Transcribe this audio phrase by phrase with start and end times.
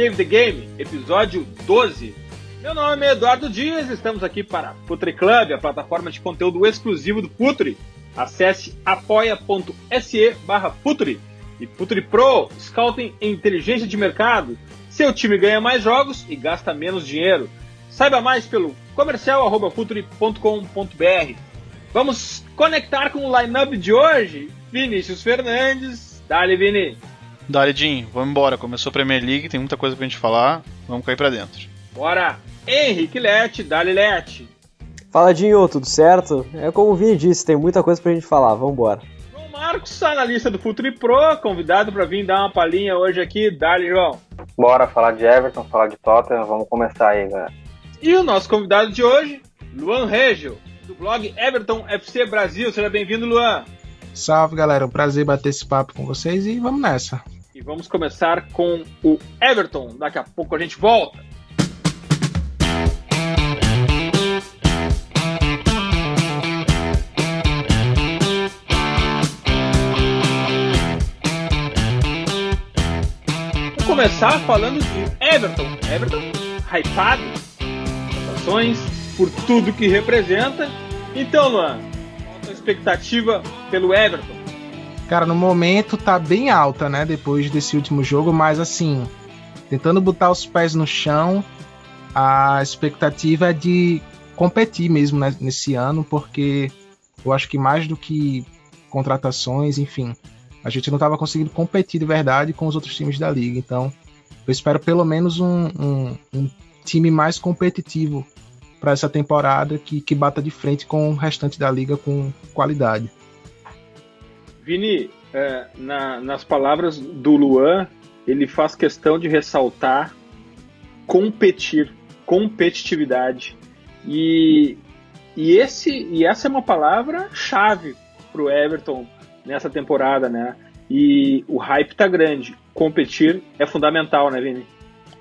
[0.00, 2.14] Save the Game, episódio 12.
[2.62, 7.20] Meu nome é Eduardo Dias, estamos aqui para Putri Club, a plataforma de conteúdo exclusivo
[7.20, 7.76] do Putri.
[8.16, 10.74] Acesse apoia.se barra
[11.60, 14.58] e Putri Pro, Scouting em Inteligência de Mercado.
[14.88, 17.50] Seu time ganha mais jogos e gasta menos dinheiro.
[17.90, 21.34] Saiba mais pelo comercial.putri.com.br.
[21.92, 24.48] Vamos conectar com o lineup de hoje.
[24.72, 26.22] Vinícius Fernandes.
[26.26, 26.96] Dale, Vini.
[27.50, 28.06] Dale, Jim.
[28.12, 28.56] Vamos embora.
[28.56, 30.62] Começou a Premier League, tem muita coisa pra gente falar.
[30.86, 31.68] Vamos cair pra dentro.
[31.92, 32.38] Bora.
[32.66, 33.62] Henrique Lete.
[33.62, 34.48] Dale, Lete.
[35.10, 35.68] Fala, Dinho.
[35.68, 36.46] Tudo certo?
[36.54, 38.54] É como o Vini disse, tem muita coisa pra gente falar.
[38.54, 39.00] Vamos embora.
[39.32, 43.50] João Marcos, analista do Futuri Pro, convidado para vir dar uma palhinha hoje aqui.
[43.50, 44.18] Dale, João.
[44.56, 46.44] Bora falar de Everton, falar de Tottenham.
[46.44, 47.52] Vamos começar aí, galera.
[48.00, 49.42] E o nosso convidado de hoje,
[49.76, 52.72] Luan Regio, do blog Everton FC Brasil.
[52.72, 53.64] Seja bem-vindo, Luan.
[54.14, 54.86] Salve, galera.
[54.86, 57.22] Um prazer bater esse papo com vocês e vamos nessa.
[57.60, 59.94] E vamos começar com o Everton.
[59.98, 61.18] Daqui a pouco a gente volta.
[73.76, 75.66] Vamos começar falando de Everton.
[75.94, 76.22] Everton,
[76.74, 77.22] hypado,
[78.36, 78.78] ações,
[79.18, 80.66] por tudo que representa.
[81.14, 81.78] Então, Luan,
[82.24, 84.39] qual a expectativa pelo Everton?
[85.10, 87.04] Cara, no momento tá bem alta, né?
[87.04, 89.04] Depois desse último jogo, mas assim,
[89.68, 91.44] tentando botar os pés no chão,
[92.14, 94.00] a expectativa é de
[94.36, 96.70] competir mesmo né, nesse ano, porque
[97.24, 98.46] eu acho que mais do que
[98.88, 100.14] contratações, enfim,
[100.62, 103.58] a gente não estava conseguindo competir de verdade com os outros times da liga.
[103.58, 103.92] Então,
[104.46, 106.50] eu espero pelo menos um, um, um
[106.84, 108.24] time mais competitivo
[108.80, 113.10] para essa temporada que, que bata de frente com o restante da liga com qualidade.
[114.70, 117.88] Vini, é, na, nas palavras do Luan,
[118.24, 120.14] ele faz questão de ressaltar
[121.08, 121.92] competir,
[122.24, 123.56] competitividade.
[124.06, 124.78] E,
[125.36, 127.96] e, esse, e essa é uma palavra chave
[128.30, 129.08] para o Everton
[129.44, 130.54] nessa temporada, né?
[130.88, 132.56] E o hype tá grande.
[132.72, 134.64] Competir é fundamental, né, Vini?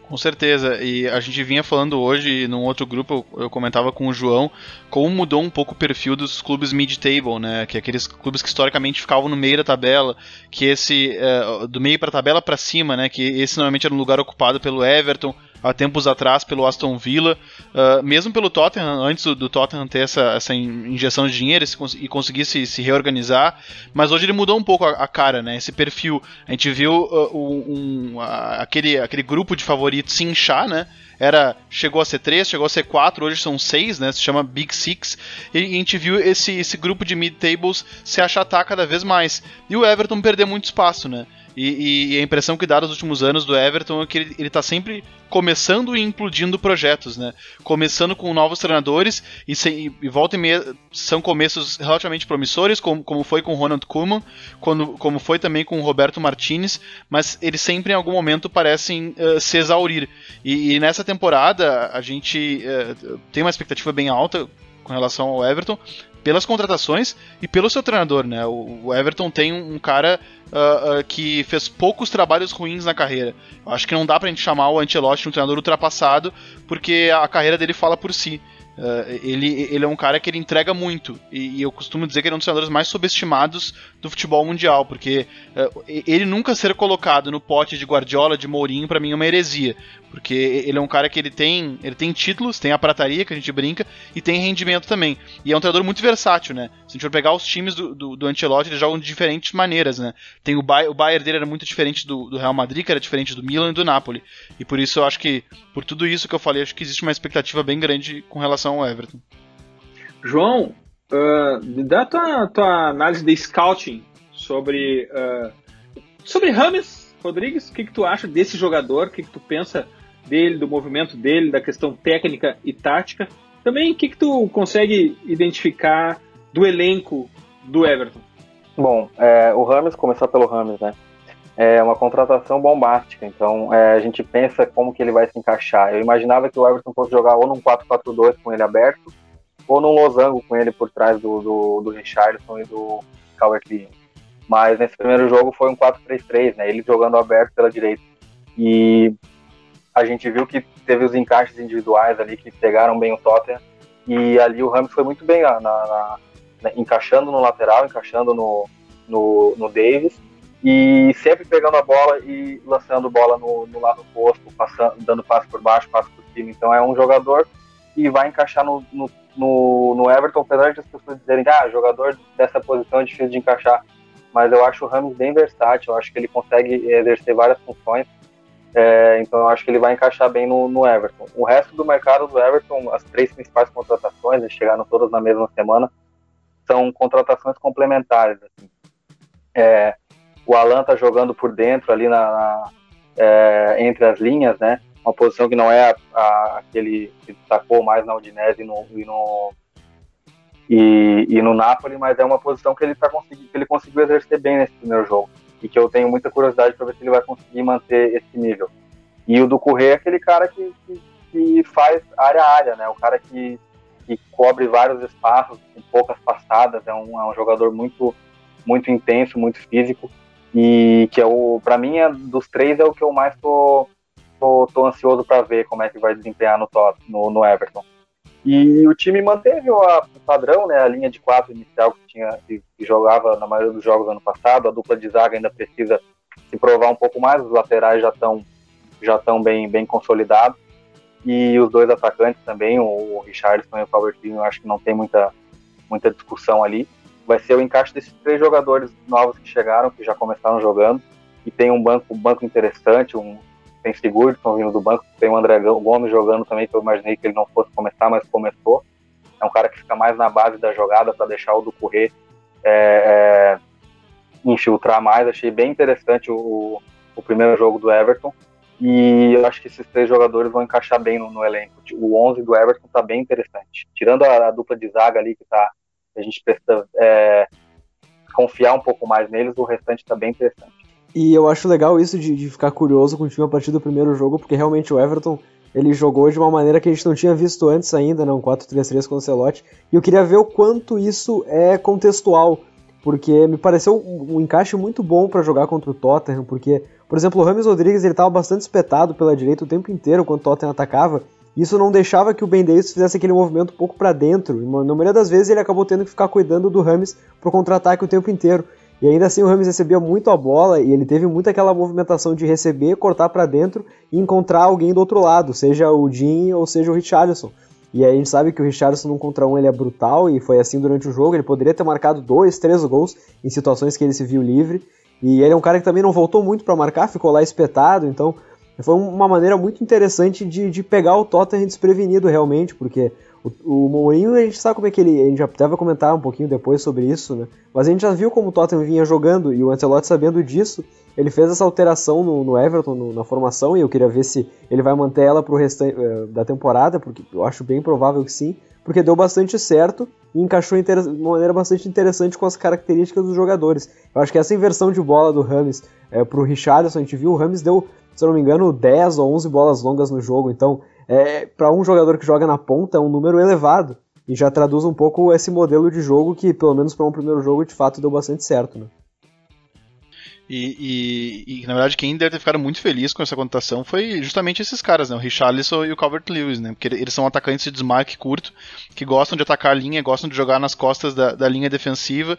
[0.10, 4.14] Com certeza, e a gente vinha falando hoje num outro grupo, eu, comentava com o
[4.14, 4.50] João,
[4.90, 7.68] como mudou um pouco o perfil dos clubes mid-table, né?
[7.68, 10.18] Que é aqueles clubes que historicamente ficavam no meio da tabela,
[10.50, 13.08] que esse é, do meio para tabela para cima, né?
[13.08, 15.32] Que esse normalmente era um lugar ocupado pelo Everton,
[15.62, 17.38] há tempos atrás pelo Aston Villa,
[17.74, 21.66] uh, mesmo pelo Tottenham, antes do, Tottenham ter essa, essa injeção de dinheiro
[22.00, 23.60] e, conseguir se, se, reorganizar,
[23.94, 25.56] mas hoje ele mudou um pouco a, a cara, né?
[25.58, 26.22] Esse perfil.
[26.48, 30.88] A gente viu uh, um, aquele, aquele grupo de favoritos se inchar, né?
[31.20, 34.12] Era, chegou a ser 3, chegou a ser 4, hoje são 6, né?
[34.14, 35.18] Se chama Big Six.
[35.54, 39.44] E a gente viu esse, esse grupo de mid-tables se achatar cada vez mais.
[39.70, 41.28] E o Everton perder muito espaço, né?
[41.56, 44.50] E, e, a impressão que dá nos últimos anos do Everton é que ele, ele
[44.50, 47.34] tá sempre começando e implodindo projetos, né?
[47.64, 53.04] Começando com novos treinadores e, se, e volta e meia são começos relativamente promissores, como,
[53.04, 54.24] como foi com o Ronald Koeman,
[54.60, 56.80] quando, como foi também com o Roberto Martinez,
[57.10, 60.10] mas eles sempre em algum momento parecem uh, se exaurir.
[60.44, 64.48] E, e, nessa temporada a gente uh, tem uma expectativa bem alta
[64.84, 65.78] com relação ao Everton,
[66.24, 68.46] pelas contratações e pelo seu treinador, né?
[68.46, 70.20] O, Everton tem um, cara
[70.52, 73.36] uh, uh, que fez poucos trabalhos ruins na carreira.
[73.66, 76.34] Acho que não dá pra gente chamar o Ancelotti um treinador ultrapassado,
[76.68, 78.42] porque a carreira dele fala por si.
[78.80, 81.20] Uh, ele, ele é um cara que ele entrega muito.
[81.30, 84.46] E, e, eu costumo dizer que ele é um dos treinadores mais subestimados do futebol
[84.46, 89.12] mundial, porque uh, ele nunca ser colocado no pote de Guardiola, de Mourinho, para mim
[89.12, 89.76] é uma heresia.
[90.10, 93.34] Porque ele é um cara que ele tem, ele tem títulos, tem a prataria que
[93.34, 95.18] a gente brinca, e tem rendimento também.
[95.44, 96.70] E é um treinador muito versátil, né?
[96.90, 99.52] Se a gente for pegar os times do, do, do Ancelotti, eles jogam de diferentes
[99.52, 100.12] maneiras, né?
[100.44, 103.00] Tem o, Bayern, o Bayern dele era muito diferente do, do Real Madrid, que era
[103.00, 104.24] diferente do Milan e do Napoli.
[104.60, 107.04] E por isso eu acho que, por tudo isso que eu falei, acho que existe
[107.04, 109.20] uma expectativa bem grande com relação ao Everton.
[110.24, 110.74] João,
[111.12, 115.54] uh, me dá tua, tua análise de scouting sobre, uh,
[116.26, 117.70] sobre Rames Rodrigues.
[117.70, 119.10] O que, que tu acha desse jogador?
[119.10, 119.88] O que, que tu pensa
[120.26, 123.28] dele, do movimento dele, da questão técnica e tática?
[123.64, 126.20] Também o que, que tu consegue identificar
[126.54, 127.30] do elenco
[127.64, 128.20] do Everton?
[128.78, 130.94] Bom, é, o Rames, começar pelo Rames, né?
[131.58, 135.94] É uma contratação bombástica, então é, a gente pensa como que ele vai se encaixar.
[135.94, 139.14] Eu imaginava que o Everton fosse jogar ou num 4-4-2 com ele aberto,
[139.68, 143.04] ou num losango com ele por trás do, do, do Richardson e do
[143.38, 143.90] Calvert-Lewin.
[144.48, 146.70] Mas nesse primeiro jogo foi um 4-3-3, né?
[146.70, 148.02] Ele jogando aberto pela direita.
[148.58, 149.14] E
[149.94, 153.60] a gente viu que teve os encaixes individuais ali que pegaram bem o Tottenham.
[154.08, 156.18] E ali o Ramos foi muito bem na, na,
[156.62, 158.68] na, encaixando no lateral, encaixando no,
[159.08, 160.20] no, no Davis
[160.64, 165.48] e sempre pegando a bola e lançando bola no, no lado oposto, passando, dando passo
[165.48, 166.50] por baixo, passo por cima.
[166.50, 167.48] Então é um jogador
[167.96, 171.70] que vai encaixar no, no, no, no Everton, apesar de as pessoas dizerem que ah,
[171.70, 173.84] jogador dessa posição é difícil de encaixar.
[174.34, 178.06] Mas eu acho o Ramos bem versátil, eu acho que ele consegue exercer várias funções.
[178.76, 181.26] É, então eu acho que ele vai encaixar bem no, no, Everton.
[181.36, 185.50] O resto do mercado do Everton, as três principais contratações, eles chegaram todas na mesma
[185.56, 185.92] semana,
[186.70, 188.38] são contratações complementares.
[188.44, 188.70] Assim.
[189.56, 189.96] É,
[190.46, 192.72] o Alan tá jogando por dentro ali na, na
[193.18, 194.80] é, entre as linhas, né?
[195.04, 198.86] Uma posição que não é a, a, aquele que destacou mais na Udinese e no,
[198.92, 199.54] e no,
[200.70, 204.40] e, e, no Napoli, mas é uma posição que ele, tá que ele conseguiu exercer
[204.40, 205.30] bem nesse primeiro jogo
[205.62, 208.70] e que eu tenho muita curiosidade para ver se ele vai conseguir manter esse nível.
[209.28, 211.02] E o do Correia é aquele cara que, que,
[211.32, 212.88] que, faz área a área, né?
[212.88, 213.60] O cara que,
[214.18, 218.16] que cobre vários espaços com poucas passadas, é um, é um jogador muito
[218.66, 220.10] muito intenso, muito físico
[220.54, 223.88] e que é o para mim é, dos três é o que eu mais tô,
[224.40, 227.84] tô, tô ansioso para ver como é que vai desempenhar no, top, no, no Everton.
[228.44, 229.82] E o time manteve o
[230.26, 234.08] padrão, né, a linha de quatro inicial que tinha que, jogava na maioria dos jogos
[234.08, 234.68] ano passado.
[234.68, 236.00] A dupla de zaga ainda precisa
[236.50, 237.44] se provar um pouco mais.
[237.44, 238.44] Os laterais já estão
[239.02, 240.69] já estão bem bem consolidados
[241.32, 244.94] e os dois atacantes também, o, Richardson e o Calvertinho, eu acho que não tem
[244.94, 245.32] muita
[245.90, 246.88] muita discussão ali
[247.30, 251.00] vai ser o encaixe desses três jogadores novos que chegaram, que já começaram jogando,
[251.46, 253.38] e tem um banco, um banco interessante, um,
[253.84, 257.28] tem Sigurdsson vindo do banco, tem o André Gomes jogando também, que eu imaginei que
[257.28, 258.84] ele não fosse começar, mas começou.
[259.40, 262.12] É um cara que fica mais na base da jogada para deixar o do correr
[262.64, 263.60] é, é,
[264.44, 265.28] infiltrar mais.
[265.28, 266.82] Achei bem interessante o,
[267.16, 268.34] o primeiro jogo do Everton.
[268.80, 271.74] E eu acho que esses três jogadores vão encaixar bem no, no elenco.
[271.96, 273.88] O 11 do Everton está bem interessante.
[273.94, 275.72] Tirando a, a, dupla de zaga ali, que está
[276.18, 277.48] a gente precisa é,
[278.34, 280.74] confiar um pouco mais neles, o restante está bem interessante.
[281.14, 283.82] E eu acho legal isso de, de, ficar curioso com o time a partir do
[283.82, 285.40] primeiro jogo, porque realmente o Everton
[285.74, 289.08] ele jogou de uma maneira que a gente não tinha visto antes ainda, não, 4-3-3
[289.08, 292.60] com o Celote, e eu queria ver o quanto isso é contextual,
[293.04, 297.18] porque me pareceu um, um encaixe muito bom para jogar contra o Tottenham, porque, por
[297.18, 300.44] exemplo, o Rames Rodrigues ele estava bastante espetado pela direita o tempo inteiro quando o
[300.44, 301.24] Tottenham atacava,
[301.56, 304.56] isso não deixava que o Ben Davis fizesse aquele movimento um pouco para dentro.
[304.56, 308.08] Na maioria das vezes ele acabou tendo que ficar cuidando do Rames pro contra-ataque o
[308.08, 308.64] tempo inteiro.
[309.02, 312.36] E ainda assim o Rames recebia muito a bola e ele teve muito aquela movimentação
[312.36, 316.66] de receber, cortar para dentro e encontrar alguém do outro lado, seja o Jim ou
[316.68, 317.52] seja o Richarlison.
[317.94, 320.40] E aí a gente sabe que o Richarlison num contra um ele é brutal e
[320.40, 321.36] foi assim durante o jogo.
[321.36, 324.84] Ele poderia ter marcado dois, três gols em situações que ele se viu livre.
[325.22, 328.06] E ele é um cara que também não voltou muito para marcar, ficou lá espetado.
[328.06, 328.36] Então
[328.82, 333.12] foi uma maneira muito interessante de, de pegar o Tottenham desprevenido realmente, porque
[333.44, 335.22] o, o Mourinho, a gente sabe como é que ele.
[335.22, 337.48] A gente já deve comentar um pouquinho depois sobre isso, né?
[337.74, 340.84] Mas a gente já viu como o Tottenham vinha jogando e o Ancelotti, sabendo disso,
[341.18, 344.48] ele fez essa alteração no, no Everton, no, na formação, e eu queria ver se
[344.70, 348.32] ele vai manter ela pro restante uh, da temporada, porque eu acho bem provável que
[348.32, 353.24] sim, porque deu bastante certo e encaixou de uma maneira bastante interessante com as características
[353.24, 353.90] dos jogadores.
[354.14, 357.32] Eu acho que essa inversão de bola do Rames é, pro Richarlison, a gente viu,
[357.32, 357.88] o Rames deu
[358.20, 360.52] se eu não me engano, 10 ou 11 bolas longas no jogo.
[360.52, 363.98] Então, é, para um jogador que joga na ponta, é um número elevado.
[364.28, 367.42] E já traduz um pouco esse modelo de jogo que, pelo menos para um primeiro
[367.42, 368.78] jogo, de fato deu bastante certo.
[368.78, 368.86] Né?
[370.50, 374.24] E, e, e, na verdade, quem deve ter ficado muito feliz com essa contratação foi
[374.24, 375.16] justamente esses caras, né?
[375.16, 376.70] O Richarlison e o Calvert Lewis, né?
[376.70, 378.52] Porque eles são atacantes de desmarque curto,
[378.96, 382.36] que gostam de atacar a linha, gostam de jogar nas costas da, da linha defensiva.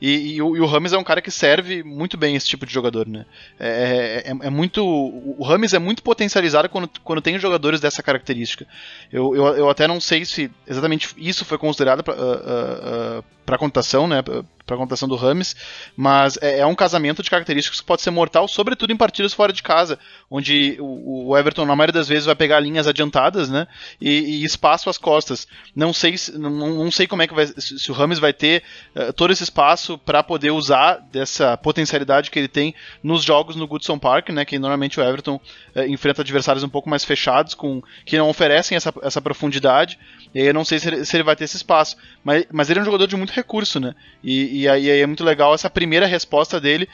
[0.00, 2.72] E, e, o, o Rames é um cara que serve muito bem esse tipo de
[2.72, 3.24] jogador, né?
[3.60, 4.84] É, é, é muito.
[4.84, 8.66] O Rames é muito potencializado quando, quando tem jogadores dessa característica.
[9.12, 13.24] Eu, eu, eu até não sei se exatamente isso foi considerado para uh, uh, uh,
[13.54, 14.16] a contação, né?
[14.64, 15.56] Para a contação do Rames,
[15.96, 19.52] mas é, é, um casamento de características que pode ser mortal, sobretudo em partidas fora
[19.52, 19.98] de casa,
[20.30, 23.66] onde o, o Everton na maioria das vezes vai pegar linhas adiantadas, né,
[24.00, 25.46] e, e espaço às costas.
[25.74, 28.62] Não sei, não, não sei como é que vai, se o Rames vai ter
[28.94, 33.66] uh, todo esse espaço para poder usar dessa potencialidade que ele tem nos jogos no
[33.66, 35.40] Goodson Park, né, que normalmente o Everton
[35.74, 39.98] uh, enfrenta adversários um pouco mais fechados, com que não oferecem essa, essa profundidade.
[40.34, 42.78] E eu não sei se ele, se ele vai ter esse espaço, mas, mas ele
[42.78, 46.06] é um jogador de muito recurso, né, e, e aí, é muito legal essa primeira
[46.06, 46.88] resposta dele,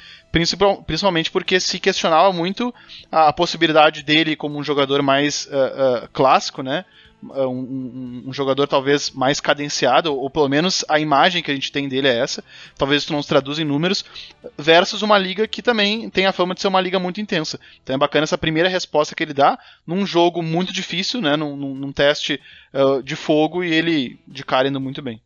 [0.86, 2.72] principalmente porque se questionava muito
[3.10, 6.84] a, possibilidade dele como um jogador mais uh, uh, clássico, né?
[7.20, 11.72] Um, um, um, jogador talvez mais cadenciado, ou, pelo menos a imagem que a gente
[11.72, 12.44] tem dele é essa,
[12.76, 14.04] talvez isso não se traduza em números,
[14.56, 17.58] versus uma liga que também tem a fama de ser uma liga muito intensa.
[17.82, 21.56] Então é bacana essa primeira resposta que ele dá num jogo muito difícil, né, num,
[21.56, 22.40] num teste
[22.72, 25.20] uh, de fogo, e ele de cara indo muito bem.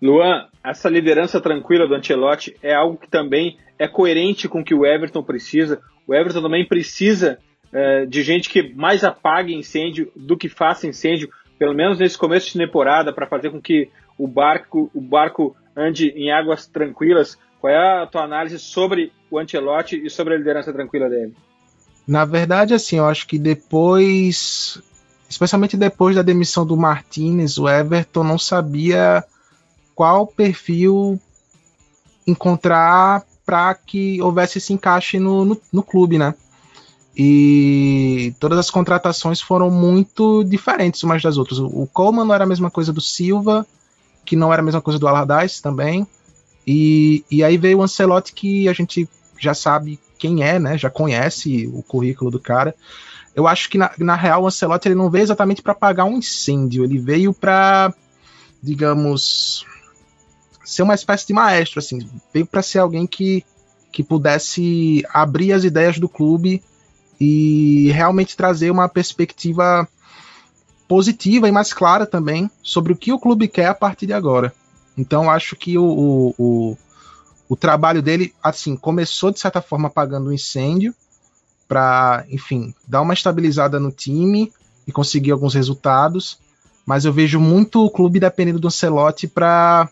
[0.00, 4.74] Luan, essa liderança tranquila do Ancelotti é algo que também é coerente com o que
[4.74, 5.80] o Everton precisa.
[6.06, 7.38] O Everton também precisa
[7.72, 12.46] é, de gente que mais apague incêndio do que faça incêndio, pelo menos nesse começo
[12.46, 13.88] de temporada, para fazer com que
[14.18, 17.38] o barco, o barco ande em águas tranquilas.
[17.60, 21.34] Qual é a tua análise sobre o Ancelotti e sobre a liderança tranquila dele?
[22.06, 24.80] Na verdade, assim, eu acho que depois,
[25.28, 29.24] especialmente depois da demissão do Martinez, o Everton não sabia
[29.96, 31.18] qual perfil
[32.26, 36.34] encontrar para que houvesse esse encaixe no, no, no, clube, né?
[37.16, 41.58] E todas as contratações foram muito diferentes umas das outras.
[41.58, 43.66] O Coleman não era a mesma coisa do Silva,
[44.24, 46.06] que não era a mesma coisa do Allardyce também.
[46.66, 50.76] E, e aí veio o Ancelotti que a gente já sabe quem é, né?
[50.76, 52.74] Já conhece o currículo do cara.
[53.34, 56.18] Eu acho que na, na real o Ancelotti ele não veio exatamente para apagar um
[56.18, 57.94] incêndio, ele veio para,
[58.62, 59.64] digamos,
[60.66, 62.00] ser uma espécie de maestro, assim,
[62.34, 63.44] veio para ser alguém que,
[63.92, 66.62] que pudesse abrir as ideias do clube
[67.20, 69.88] e realmente trazer uma perspectiva
[70.88, 74.52] positiva e mais clara também sobre o que o clube quer a partir de agora.
[74.98, 76.76] Então acho que o, o, o,
[77.50, 80.92] o trabalho dele, assim, começou de certa forma apagando o um incêndio
[81.68, 84.52] para, enfim, dar uma estabilizada no time
[84.84, 86.38] e conseguir alguns resultados.
[86.84, 89.88] Mas eu vejo muito o clube dependendo do Ancelotti para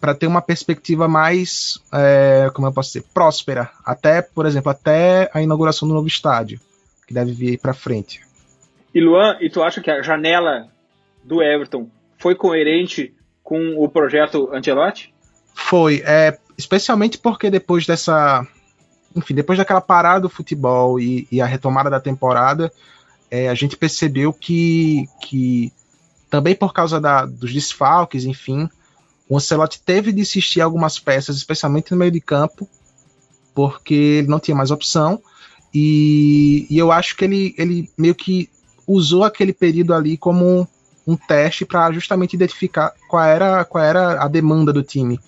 [0.00, 5.30] para ter uma perspectiva mais, é, como eu posso dizer, próspera, até, por exemplo, até
[5.32, 6.60] a inauguração do novo estádio,
[7.06, 8.20] que deve vir para frente.
[8.94, 10.68] E Luan, e tu acha que a janela
[11.22, 15.12] do Everton foi coerente com o projeto Ancelotti?
[15.54, 18.46] Foi, é, especialmente porque depois dessa,
[19.14, 22.72] enfim, depois daquela parada do futebol e, e a retomada da temporada,
[23.30, 25.72] é, a gente percebeu que, que
[26.30, 28.68] também por causa da, dos desfalques, enfim,
[29.28, 32.68] o Ancelotti teve de insistir algumas peças, especialmente no meio de campo,
[33.54, 35.22] porque ele não tinha mais opção.
[35.72, 38.48] E, e eu acho que ele, ele meio que
[38.86, 40.68] usou aquele período ali como
[41.06, 45.18] um teste para justamente identificar qual era, qual era a demanda do time,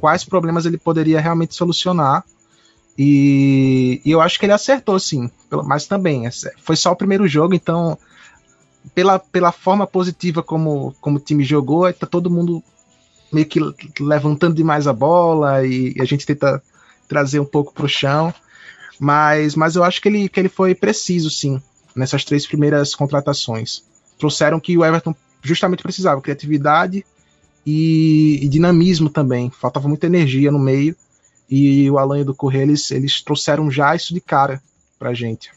[0.00, 2.24] quais problemas ele poderia realmente solucionar.
[2.98, 5.30] E, e eu acho que ele acertou, sim.
[5.64, 6.30] Mas também, é,
[6.62, 7.98] foi só o primeiro jogo, então,
[8.94, 12.62] pela, pela forma positiva como, como o time jogou, tá todo mundo
[13.36, 13.60] meio que
[14.00, 16.62] levantando demais a bola e, e a gente tenta
[17.06, 18.32] trazer um pouco para o chão.
[18.98, 21.60] Mas, mas eu acho que ele, que ele foi preciso, sim
[21.96, 23.82] nessas três primeiras contratações.
[24.18, 27.04] Trouxeram que o Everton justamente precisava, criatividade
[27.64, 29.50] e, e dinamismo também.
[29.50, 30.94] Faltava muita energia no meio
[31.50, 34.60] e o Alan e do Correia, eles, eles trouxeram já isso de cara
[34.98, 35.50] pra gente.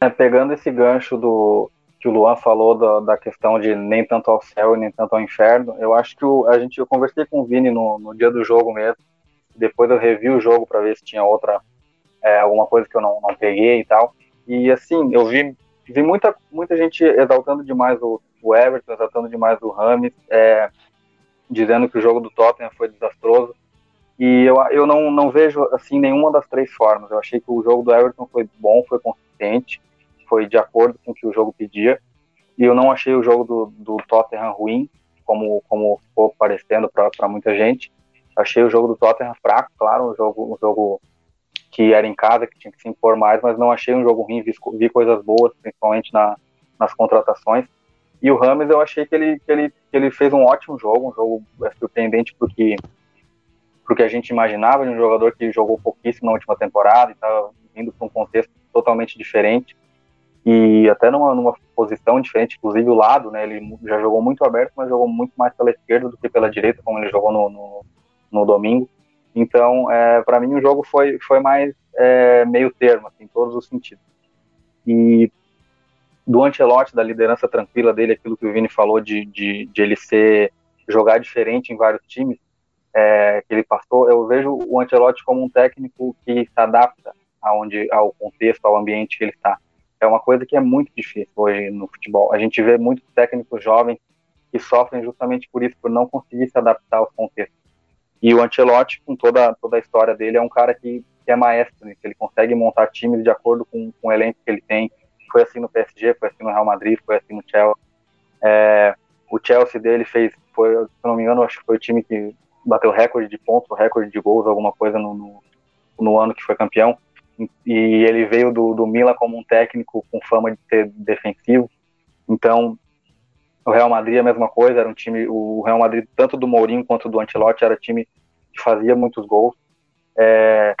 [0.00, 1.70] É, pegando esse gancho do
[2.06, 5.14] que o Luan falou da, da, questão de nem tanto ao céu e nem tanto
[5.14, 8.14] ao inferno, eu acho que o, a gente eu conversei com o Vini no, no
[8.14, 9.02] dia do jogo mesmo.
[9.56, 11.60] Depois eu revi o jogo para ver se tinha outra
[12.22, 14.14] é, alguma coisa que eu não, não peguei e tal.
[14.46, 19.60] E assim, eu vi, vi muita, muita gente exaltando demais o, o Everton, exaltando demais
[19.60, 20.70] o Rames, é,
[21.50, 23.52] dizendo que o jogo do Tottenham foi desastroso.
[24.16, 27.10] E eu, eu não, não vejo assim nenhuma das três formas.
[27.10, 29.82] Eu achei que o jogo do Everton foi bom, foi consistente,
[30.28, 32.00] foi de acordo com o que o jogo pedia.
[32.58, 34.88] E eu não achei o jogo do, do Tottenham ruim,
[35.24, 37.92] como, como ficou parecendo para muita gente.
[38.36, 41.00] Achei o jogo do Tottenham fraco, claro, um jogo, um jogo
[41.70, 44.22] que era em casa, que tinha que se impor mais, mas não achei um jogo
[44.22, 46.36] ruim, vi, vi coisas boas, principalmente na,
[46.78, 47.66] nas contratações.
[48.22, 51.10] E o Rames eu achei que ele, que ele, que ele fez um ótimo jogo,
[51.10, 52.76] um jogo é, surpreendente porque
[53.84, 57.50] porque a gente imaginava de um jogador que jogou pouquíssimo na última temporada e estava
[57.72, 59.76] vindo para um contexto totalmente diferente
[60.48, 63.42] e até numa, numa posição diferente, inclusive o lado, né?
[63.42, 66.80] Ele já jogou muito aberto, mas jogou muito mais pela esquerda do que pela direita,
[66.84, 67.84] como ele jogou no, no,
[68.30, 68.88] no domingo.
[69.34, 73.56] Então, é, para mim, o jogo foi, foi mais é, meio termo, assim, em todos
[73.56, 74.04] os sentidos.
[74.86, 75.28] E
[76.24, 79.96] do Ancelotti, da liderança tranquila dele, aquilo que o Vini falou de, de, de ele
[79.96, 80.52] ser
[80.88, 82.38] jogar diferente em vários times
[82.94, 87.12] é, que ele passou, eu vejo o Ancelotti como um técnico que se adapta
[87.42, 89.58] aonde, ao contexto, ao ambiente que ele está.
[90.00, 92.32] É uma coisa que é muito difícil hoje no futebol.
[92.32, 93.98] A gente vê muitos técnicos jovens
[94.52, 97.56] que sofrem justamente por isso, por não conseguir se adaptar aos contextos.
[98.22, 101.36] E o Ancelotti, com toda, toda a história dele, é um cara que, que é
[101.36, 104.90] maestro, que ele consegue montar times de acordo com, com o elenco que ele tem.
[105.30, 107.74] Foi assim no PSG, foi assim no Real Madrid, foi assim no Chelsea.
[108.42, 108.94] É,
[109.30, 112.34] o Chelsea dele fez, foi, se não me engano, acho que foi o time que
[112.64, 115.42] bateu recorde de pontos, recorde de gols, alguma coisa no, no,
[116.00, 116.96] no ano que foi campeão.
[117.38, 121.70] E ele veio do, do Milan como um técnico com fama de ser defensivo.
[122.28, 122.78] Então,
[123.64, 126.84] O Real Madrid a mesma coisa, era um time, o Real Madrid, tanto do Mourinho
[126.84, 128.06] quanto do Ancelotti, era time
[128.52, 129.56] que fazia muitos gols.
[130.16, 130.74] É,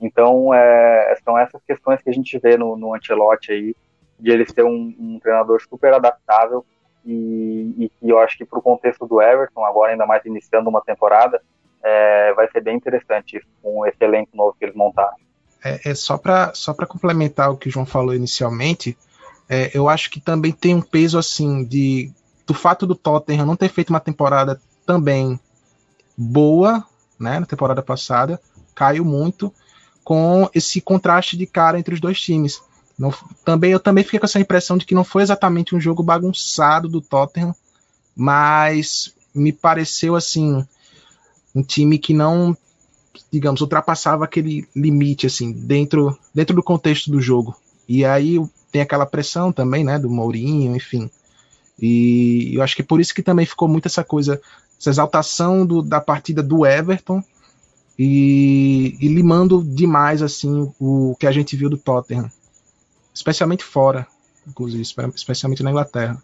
[0.00, 3.76] então, é, são essas questões que a gente vê no, no aí,
[4.18, 6.64] de ele ser um, um treinador super adaptável
[7.04, 10.82] e, e, eu acho que para o contexto do Everton, agora ainda mais iniciando uma
[10.82, 11.42] temporada,
[11.82, 15.16] é, vai ser bem interessante isso, com esse elenco novo que eles montaram.
[15.62, 18.96] É, é só para só complementar o que o João falou inicialmente,
[19.48, 22.12] é, eu acho que também tem um peso assim de
[22.46, 25.38] do fato do Tottenham não ter feito uma temporada também
[26.16, 26.84] boa,
[27.18, 28.40] né, na temporada passada,
[28.74, 29.52] caiu muito
[30.02, 32.60] com esse contraste de cara entre os dois times.
[32.98, 33.14] Não,
[33.44, 36.88] também eu também fiquei com essa impressão de que não foi exatamente um jogo bagunçado
[36.88, 37.54] do Tottenham,
[38.14, 40.66] mas me pareceu assim
[41.54, 42.56] um time que não,
[43.30, 47.56] digamos, ultrapassava aquele limite assim dentro dentro do contexto do jogo.
[47.88, 48.38] E aí
[48.70, 51.10] tem aquela pressão também, né, do Mourinho, enfim.
[51.80, 54.40] E eu acho que é por isso que também ficou muito essa coisa,
[54.78, 57.22] essa exaltação do, da partida do Everton
[57.98, 62.30] e, e limando demais assim o que a gente viu do Tottenham
[63.20, 64.06] especialmente fora,
[64.46, 64.82] inclusive,
[65.14, 66.20] especialmente na Inglaterra.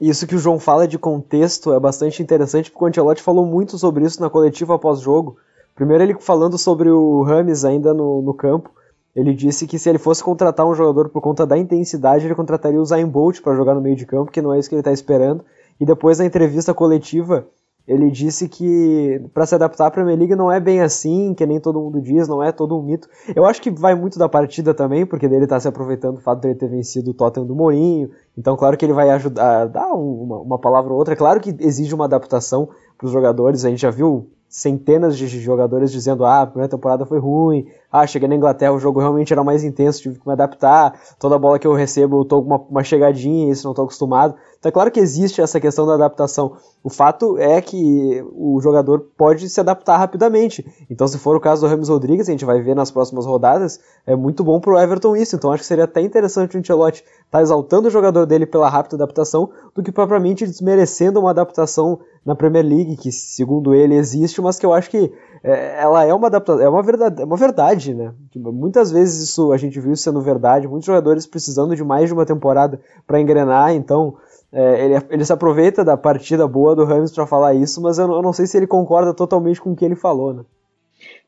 [0.00, 3.78] Isso que o João fala de contexto é bastante interessante, porque o Ancelotti falou muito
[3.78, 5.38] sobre isso na coletiva após jogo.
[5.76, 8.70] Primeiro ele falando sobre o Rames ainda no, no campo,
[9.14, 12.80] ele disse que se ele fosse contratar um jogador por conta da intensidade, ele contrataria
[12.80, 14.80] o Zayn Bolt para jogar no meio de campo, que não é isso que ele
[14.80, 15.44] está esperando.
[15.78, 17.46] E depois na entrevista coletiva,
[17.86, 21.60] ele disse que para se adaptar à Premier League não é bem assim, que nem
[21.60, 23.08] todo mundo diz, não é todo um mito.
[23.34, 26.40] Eu acho que vai muito da partida também, porque dele tá se aproveitando do fato
[26.40, 28.10] de ele ter vencido o Tottenham do Mourinho.
[28.36, 31.14] Então, claro que ele vai ajudar dar uma, uma palavra ou outra.
[31.14, 33.64] É claro que exige uma adaptação para os jogadores.
[33.64, 38.06] A gente já viu centenas de jogadores dizendo: ah, a primeira temporada foi ruim, ah,
[38.06, 41.58] cheguei na Inglaterra, o jogo realmente era mais intenso, tive que me adaptar, toda bola
[41.58, 44.34] que eu recebo eu tô com uma, uma chegadinha, isso não tô acostumado.
[44.66, 46.56] Então é claro que existe essa questão da adaptação.
[46.82, 50.66] O fato é que o jogador pode se adaptar rapidamente.
[50.90, 53.78] Então, se for o caso do Ramos Rodrigues, a gente vai ver nas próximas rodadas,
[54.04, 55.36] é muito bom pro Everton isso.
[55.36, 58.68] Então, acho que seria até interessante o Ancelotti estar tá exaltando o jogador dele pela
[58.68, 64.40] rápida adaptação, do que propriamente desmerecendo uma adaptação na Premier League, que segundo ele existe,
[64.40, 65.12] mas que eu acho que
[65.44, 68.12] é, ela é uma adaptação, é uma verdade, é uma verdade, né?
[68.34, 72.26] Muitas vezes isso a gente viu sendo verdade, muitos jogadores precisando de mais de uma
[72.26, 74.16] temporada para engrenar, então
[74.52, 78.06] é, ele, ele se aproveita da partida boa do Rams para falar isso, mas eu
[78.06, 80.44] não, eu não, sei se ele concorda totalmente com o que ele falou, né?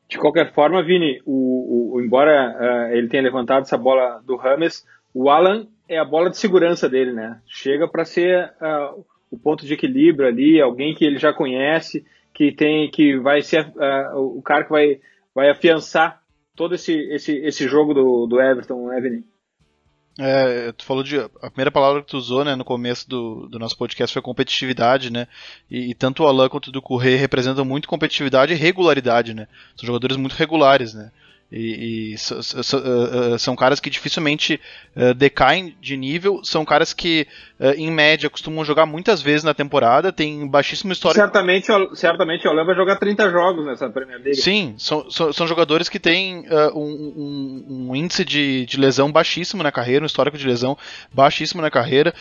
[0.07, 4.83] De qualquer forma, Vini, o, o embora uh, ele tenha levantado essa bola do Rames,
[5.13, 7.39] o Alan é a bola de segurança dele, né?
[7.45, 12.51] Chega para ser uh, o ponto de equilíbrio ali, alguém que ele já conhece, que
[12.51, 14.99] tem, que vai ser uh, o cara que vai,
[15.35, 16.21] vai afiançar
[16.55, 19.23] todo esse, esse, esse jogo do, do Everton, né, Vini?
[20.21, 21.17] É, tu falou de.
[21.17, 25.09] A primeira palavra que tu usou né, no começo do, do nosso podcast foi competitividade,
[25.09, 25.27] né?
[25.71, 29.47] E, e tanto o Alan quanto o Correia representam muito competitividade e regularidade, né?
[29.77, 31.09] São jogadores muito regulares, né?
[31.51, 34.61] E, e so, so, so, uh, são caras que dificilmente
[34.95, 37.27] uh, decaem de nível, são caras que,
[37.59, 41.19] uh, em média, costumam jogar muitas vezes na temporada, tem baixíssimo histórico.
[41.19, 44.39] Certamente, certamente o Alan vai jogar 30 jogos nessa Premier League.
[44.39, 49.63] Sim, são, são, são jogadores que têm um, um, um, índice de, de lesão baixíssimo
[49.63, 50.77] na carreira, um histórico de lesão
[51.11, 52.13] baixíssimo na carreira,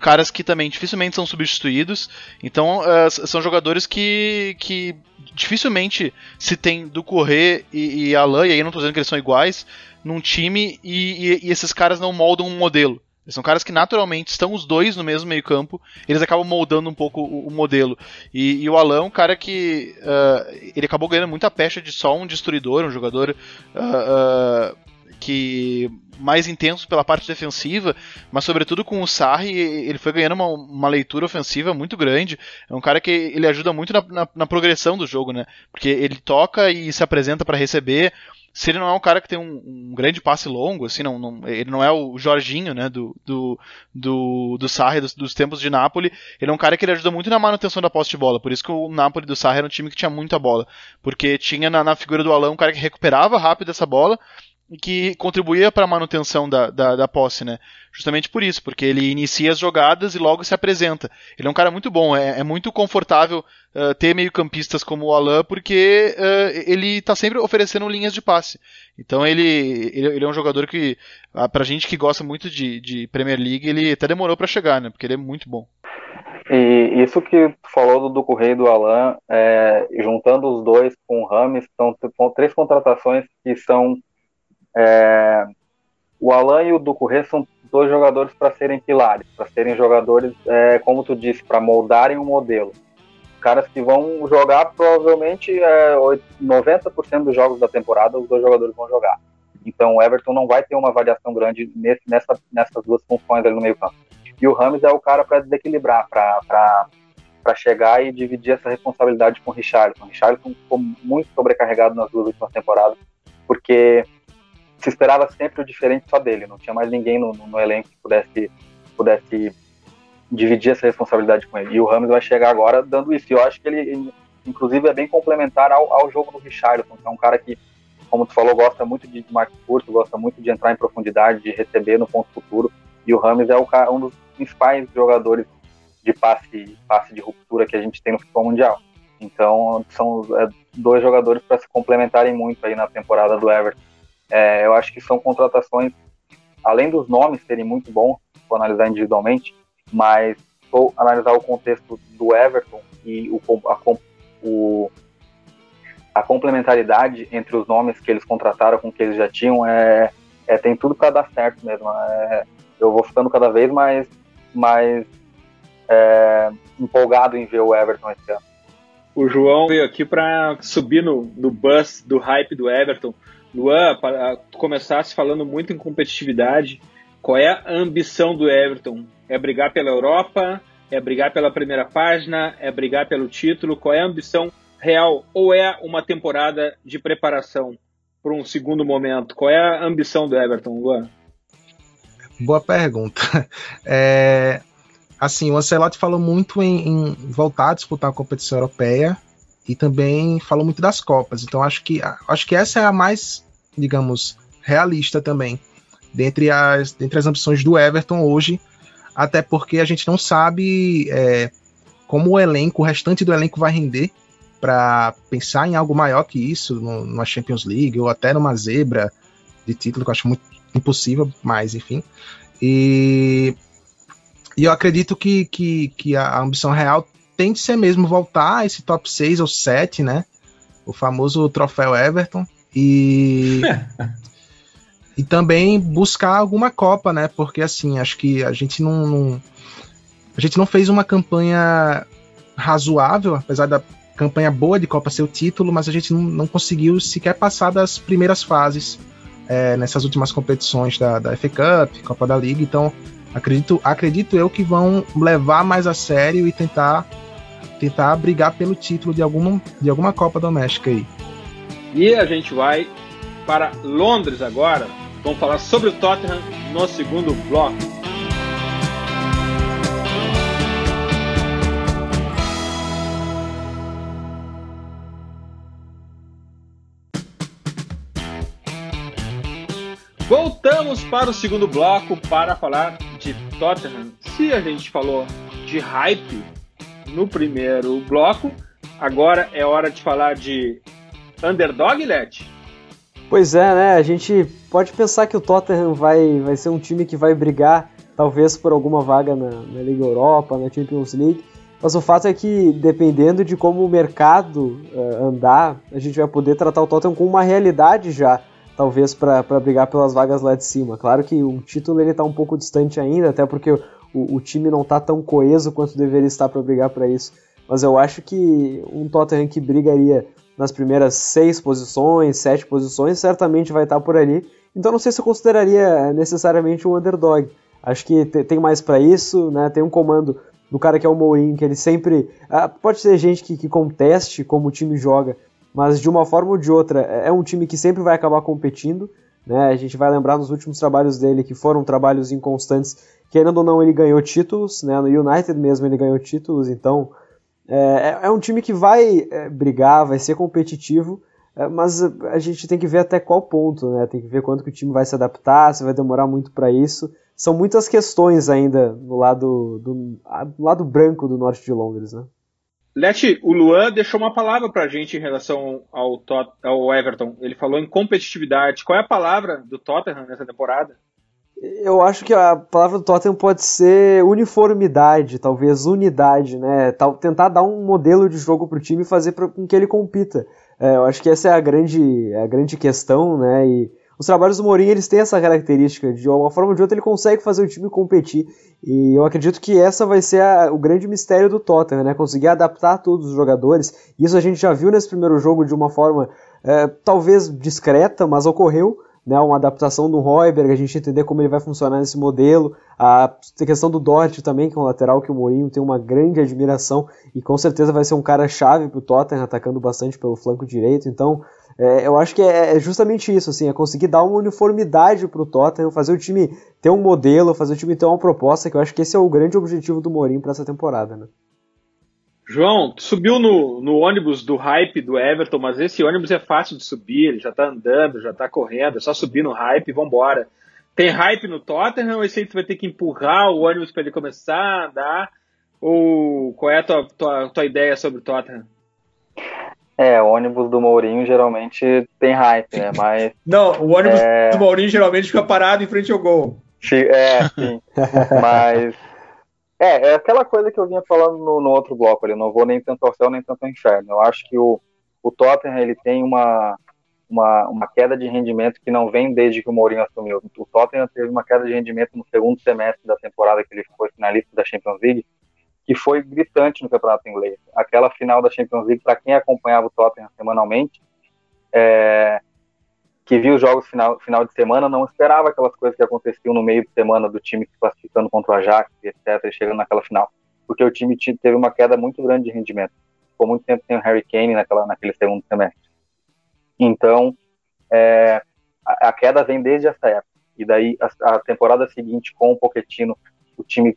[0.00, 2.10] caras que também dificilmente são substituídos,
[2.42, 4.96] então são jogadores que, que
[5.34, 9.08] dificilmente se tem do Correr e, e Alan, e aí não tô dizendo que eles
[9.08, 9.66] são iguais,
[10.04, 13.00] num time e, e, e esses caras não moldam um modelo.
[13.28, 16.88] Eles são caras que naturalmente estão os dois no mesmo meio campo, eles acabam moldando
[16.88, 17.96] um pouco o, o modelo.
[18.32, 21.92] E, e, o Alan é um cara que uh, ele acabou ganhando muita pecha de
[21.92, 23.36] só um destruidor, um jogador
[23.74, 24.76] uh, uh,
[25.20, 27.94] que mais intenso pela parte defensiva,
[28.32, 32.38] mas sobretudo com o Sarri, ele foi ganhando uma, uma leitura ofensiva muito grande.
[32.68, 35.46] É um cara que ele ajuda muito na, na, na progressão do jogo, né?
[35.70, 38.12] Porque ele toca e se apresenta para receber.
[38.58, 41.16] Se ele não é um cara que tem um, um grande passe longo, assim, não,
[41.16, 43.56] não, ele não é o Jorginho, né, do, do,
[43.94, 47.12] do, do Sarri dos, dos, tempos de Napoli, ele é um cara que ele ajuda
[47.12, 49.66] muito na manutenção da posse de bola, por isso que o Napoli do Sarri era
[49.66, 50.66] um time que tinha muita bola,
[51.00, 54.18] porque tinha na, na figura do Alão um cara que recuperava rápido essa bola,
[54.76, 57.58] que contribuía para a manutenção da, da, da, posse, né?
[57.90, 61.10] Justamente por isso, porque ele inicia as jogadas e logo se apresenta.
[61.38, 63.42] Ele é um cara muito bom, é, é muito confortável
[63.74, 68.60] uh, ter meio-campistas como o Alain, porque uh, ele está sempre oferecendo linhas de passe.
[68.98, 70.98] Então ele, ele, ele é um jogador que,
[71.34, 74.82] uh, pra gente que gosta muito de, de Premier League, ele até demorou para chegar,
[74.82, 74.90] né?
[74.90, 75.66] Porque ele é muito bom.
[76.50, 81.26] E isso que tu falou do, Correio do Alain, é, juntando os dois com o
[81.26, 81.94] Rames, são
[82.34, 83.96] três contratações que são
[84.80, 85.44] é,
[86.20, 90.78] o Alan e o Ducuré são dois jogadores para serem pilares, para serem jogadores, é,
[90.78, 92.72] como tu disse, para moldarem um modelo.
[93.40, 95.96] Caras que vão jogar provavelmente é,
[96.40, 99.18] 90% dos jogos da temporada, os dois jogadores vão jogar.
[99.66, 103.54] Então o Everton não vai ter uma variação grande nesse, nessa, nessas duas funções ali
[103.54, 103.96] no meio campo.
[104.40, 109.50] E o Rames é o cara para desequilibrar, para chegar e dividir essa responsabilidade com
[109.50, 110.04] o Richarlison.
[110.04, 112.96] O Richarlison ficou muito sobrecarregado nas duas últimas temporadas,
[113.46, 114.04] porque
[114.78, 117.96] se esperava sempre o diferente só dele, não tinha mais ninguém no, no elenco que
[118.02, 118.50] pudesse,
[118.96, 119.54] pudesse
[120.30, 121.74] dividir essa responsabilidade com ele.
[121.74, 123.26] E o Ramos vai chegar agora dando isso.
[123.30, 124.12] E eu acho que ele,
[124.46, 127.58] inclusive, é bem complementar ao, ao jogo do Richarlison, que é um cara que,
[128.08, 131.50] como tu falou, gosta muito de marco curto, gosta muito de entrar em profundidade, de
[131.50, 132.70] receber no ponto futuro.
[133.06, 135.46] E o Ramos é o, um dos principais jogadores
[136.04, 138.80] de passe, passe de ruptura que a gente tem no futebol mundial.
[139.20, 143.80] Então, são é, dois jogadores para se complementarem muito aí na temporada do Everton.
[144.30, 145.92] É, eu acho que são contratações,
[146.64, 149.54] além dos nomes serem muito bons, vou analisar individualmente,
[149.92, 150.36] mas
[150.70, 153.78] vou analisar o contexto do Everton e o, a,
[154.42, 154.90] o,
[156.14, 160.10] a complementaridade entre os nomes que eles contrataram com que eles já tinham é,
[160.46, 161.88] é tem tudo para dar certo mesmo.
[161.90, 162.44] É,
[162.78, 164.06] eu vou ficando cada vez mais,
[164.54, 165.06] mais
[165.88, 168.42] é, empolgado em ver o Everton esse ano.
[169.14, 173.12] O João veio aqui para subir no, no bus do hype do Everton.
[173.54, 176.80] Luan, para começasse falando muito em competitividade,
[177.22, 179.04] qual é a ambição do Everton?
[179.28, 180.60] É brigar pela Europa?
[180.90, 182.54] É brigar pela primeira página?
[182.58, 183.76] É brigar pelo título?
[183.76, 185.24] Qual é a ambição real?
[185.34, 187.76] Ou é uma temporada de preparação
[188.22, 189.34] para um segundo momento?
[189.34, 191.08] Qual é a ambição do Everton, Luan?
[192.40, 193.20] Boa pergunta.
[193.90, 194.60] É,
[195.18, 199.16] assim, o Ancelotti falou muito em, em voltar a disputar a competição europeia
[199.68, 201.42] e também falou muito das Copas.
[201.42, 203.44] Então acho que acho que essa é a mais,
[203.76, 205.60] digamos, realista também
[206.12, 208.58] dentre as dentre as ambições do Everton hoje,
[209.14, 211.50] até porque a gente não sabe é,
[212.06, 214.10] como o elenco, o restante do elenco vai render
[214.60, 219.12] para pensar em algo maior que isso, numa Champions League ou até numa zebra
[219.66, 220.42] de título, que eu acho muito
[220.74, 222.02] impossível, mas enfim.
[222.60, 223.54] E,
[224.56, 227.06] e eu acredito que, que, que a ambição real
[227.38, 230.24] tem de ser mesmo voltar a esse top 6 ou 7, né?
[230.84, 232.44] O famoso troféu Everton.
[232.74, 233.62] E.
[235.16, 237.28] e também buscar alguma Copa, né?
[237.28, 239.42] Porque assim, acho que a gente não, não,
[240.36, 242.04] a gente não fez uma campanha
[242.56, 243.80] razoável, apesar da
[244.16, 247.70] campanha boa de Copa ser o título, mas a gente não, não conseguiu sequer passar
[247.70, 248.98] das primeiras fases
[249.46, 252.60] é, nessas últimas competições da, da FA Cup, Copa da Liga.
[252.60, 252.92] Então,
[253.32, 257.06] acredito, acredito eu que vão levar mais a sério e tentar
[257.78, 261.06] tentar brigar pelo título de alguma, de alguma Copa Doméstica aí.
[261.94, 262.86] E a gente vai
[263.46, 264.86] para Londres agora.
[265.22, 266.40] Vamos falar sobre o Tottenham
[266.72, 267.76] no segundo bloco.
[280.28, 284.12] Voltamos para o segundo bloco para falar de Tottenham.
[284.20, 285.26] Se a gente falou
[285.66, 286.44] de hype
[287.14, 288.50] no primeiro bloco.
[289.00, 290.80] Agora é hora de falar de
[291.42, 292.44] underdog, Let?
[293.30, 293.94] Pois é, né?
[293.94, 297.90] A gente pode pensar que o Tottenham vai, vai ser um time que vai brigar,
[298.16, 301.44] talvez, por alguma vaga na, na Liga Europa, na Champions League.
[301.80, 306.26] Mas o fato é que, dependendo de como o mercado uh, andar, a gente vai
[306.26, 308.40] poder tratar o Tottenham com uma realidade já,
[308.76, 310.96] talvez, para brigar pelas vagas lá de cima.
[310.96, 313.78] Claro que o título ele está um pouco distante ainda, até porque
[314.12, 317.32] o, o time não está tão coeso quanto deveria estar para brigar para isso.
[317.68, 323.72] Mas eu acho que um Tottenham que brigaria nas primeiras seis posições, sete posições, certamente
[323.72, 324.44] vai estar por ali.
[324.74, 327.48] Então não sei se eu consideraria necessariamente um underdog.
[327.82, 329.70] Acho que tem mais para isso, né?
[329.70, 330.36] Tem um comando
[330.70, 332.28] do cara que é o Mourinho, que ele sempre.
[332.48, 335.36] Ah, pode ser gente que, que conteste como o time joga,
[335.72, 338.42] mas de uma forma ou de outra é, é um time que sempre vai acabar
[338.42, 339.08] competindo.
[339.46, 339.68] Né?
[339.68, 342.96] A gente vai lembrar nos últimos trabalhos dele que foram trabalhos inconstantes
[343.30, 345.00] querendo ou não, ele ganhou títulos, né?
[345.00, 347.10] No United mesmo ele ganhou títulos, então
[347.68, 351.22] é, é, é um time que vai é, brigar, vai ser competitivo,
[351.54, 354.06] é, mas a gente tem que ver até qual ponto, né?
[354.06, 356.70] Tem que ver quanto que o time vai se adaptar, se vai demorar muito para
[356.70, 357.14] isso.
[357.36, 360.18] São muitas questões ainda no lado do,
[360.56, 362.24] do lado branco do norte de Londres, né?
[362.96, 367.36] Leti, o Luan deixou uma palavra para a gente em relação ao, Tot ao Everton.
[367.40, 368.82] Ele falou em competitividade.
[368.84, 370.96] Qual é a palavra do Tottenham nessa temporada?
[371.60, 376.92] Eu acho que a palavra do Tottenham pode ser uniformidade, talvez unidade, né?
[377.20, 380.46] Tentar dar um modelo de jogo para o time e fazer com que ele compita.
[380.78, 383.66] É, eu acho que essa é a grande, a grande questão, né?
[383.66, 386.94] E os trabalhos do Mourinho eles têm essa característica, de uma forma ou de outra
[386.94, 388.46] ele consegue fazer o time competir,
[388.82, 392.48] e eu acredito que essa vai ser a, o grande mistério do Tottenham, né, conseguir
[392.48, 396.28] adaptar todos os jogadores, isso a gente já viu nesse primeiro jogo de uma forma
[396.64, 401.48] é, talvez discreta, mas ocorreu, né, uma adaptação do Royberg, a gente entender como ele
[401.48, 405.34] vai funcionar nesse modelo, a questão do Dort também, que é um lateral que o
[405.34, 409.02] Mourinho tem uma grande admiração e com certeza vai ser um cara chave para o
[409.02, 411.42] Tottenham, atacando bastante pelo flanco direito, então
[411.78, 415.42] é, eu acho que é, é, justamente isso, assim, é conseguir dar uma uniformidade para
[415.42, 418.76] o Tottenham, fazer o time ter um modelo, fazer o time ter uma proposta, que
[418.76, 421.26] eu acho que esse é o grande objetivo do Mourinho para essa temporada, né?
[422.48, 426.84] João, subiu no, no, ônibus do hype do Everton, mas esse ônibus é fácil de
[426.84, 430.48] subir, ele já tá andando, já tá correndo, é só subir no hype e vambora.
[430.96, 434.00] Tem hype no Tottenham ou esse aí tu vai ter que empurrar o ônibus para
[434.00, 435.30] ele começar a andar?
[435.78, 438.64] Ou qual é a tua, tua, tua ideia sobre o Tottenham?
[439.98, 442.92] É, o ônibus do Mourinho geralmente tem hype, né?
[442.96, 443.32] Mas.
[443.46, 444.50] Não, o ônibus é...
[444.50, 446.56] do Mourinho geralmente fica parado em frente ao gol.
[446.92, 447.82] É, sim.
[448.40, 448.94] Mas
[449.78, 452.66] é, é aquela coisa que eu vinha falando no, no outro bloco ali, não vou
[452.66, 454.12] nem tanto ao céu nem tanto ao inferno.
[454.12, 454.80] Eu acho que o,
[455.22, 456.76] o Tottenham ele tem uma,
[457.28, 460.42] uma, uma queda de rendimento que não vem desde que o Mourinho assumiu.
[460.56, 464.10] O Tottenham teve uma queda de rendimento no segundo semestre da temporada que ele foi
[464.10, 465.26] finalista da Champions League,
[465.84, 467.58] que foi gritante no campeonato inglês.
[467.74, 471.00] Aquela final da Champions League, para quem acompanhava o Tottenham semanalmente,
[471.72, 472.40] é,
[473.28, 476.62] que viu os jogos final, final de semana não esperava aquelas coisas que aconteciam no
[476.62, 480.32] meio de semana do time se classificando contra o Ajax, etc., e chegando naquela final.
[480.66, 482.92] Porque o time teve uma queda muito grande de rendimento.
[483.32, 485.90] Ficou muito tempo sem o Harry Kane naquela, naquele segundo semestre.
[486.80, 487.36] Então,
[487.92, 488.42] é,
[488.84, 490.26] a, a, queda vem desde essa época.
[490.56, 493.14] E daí, a, a temporada seguinte, com o Pochettino,
[493.58, 493.94] o time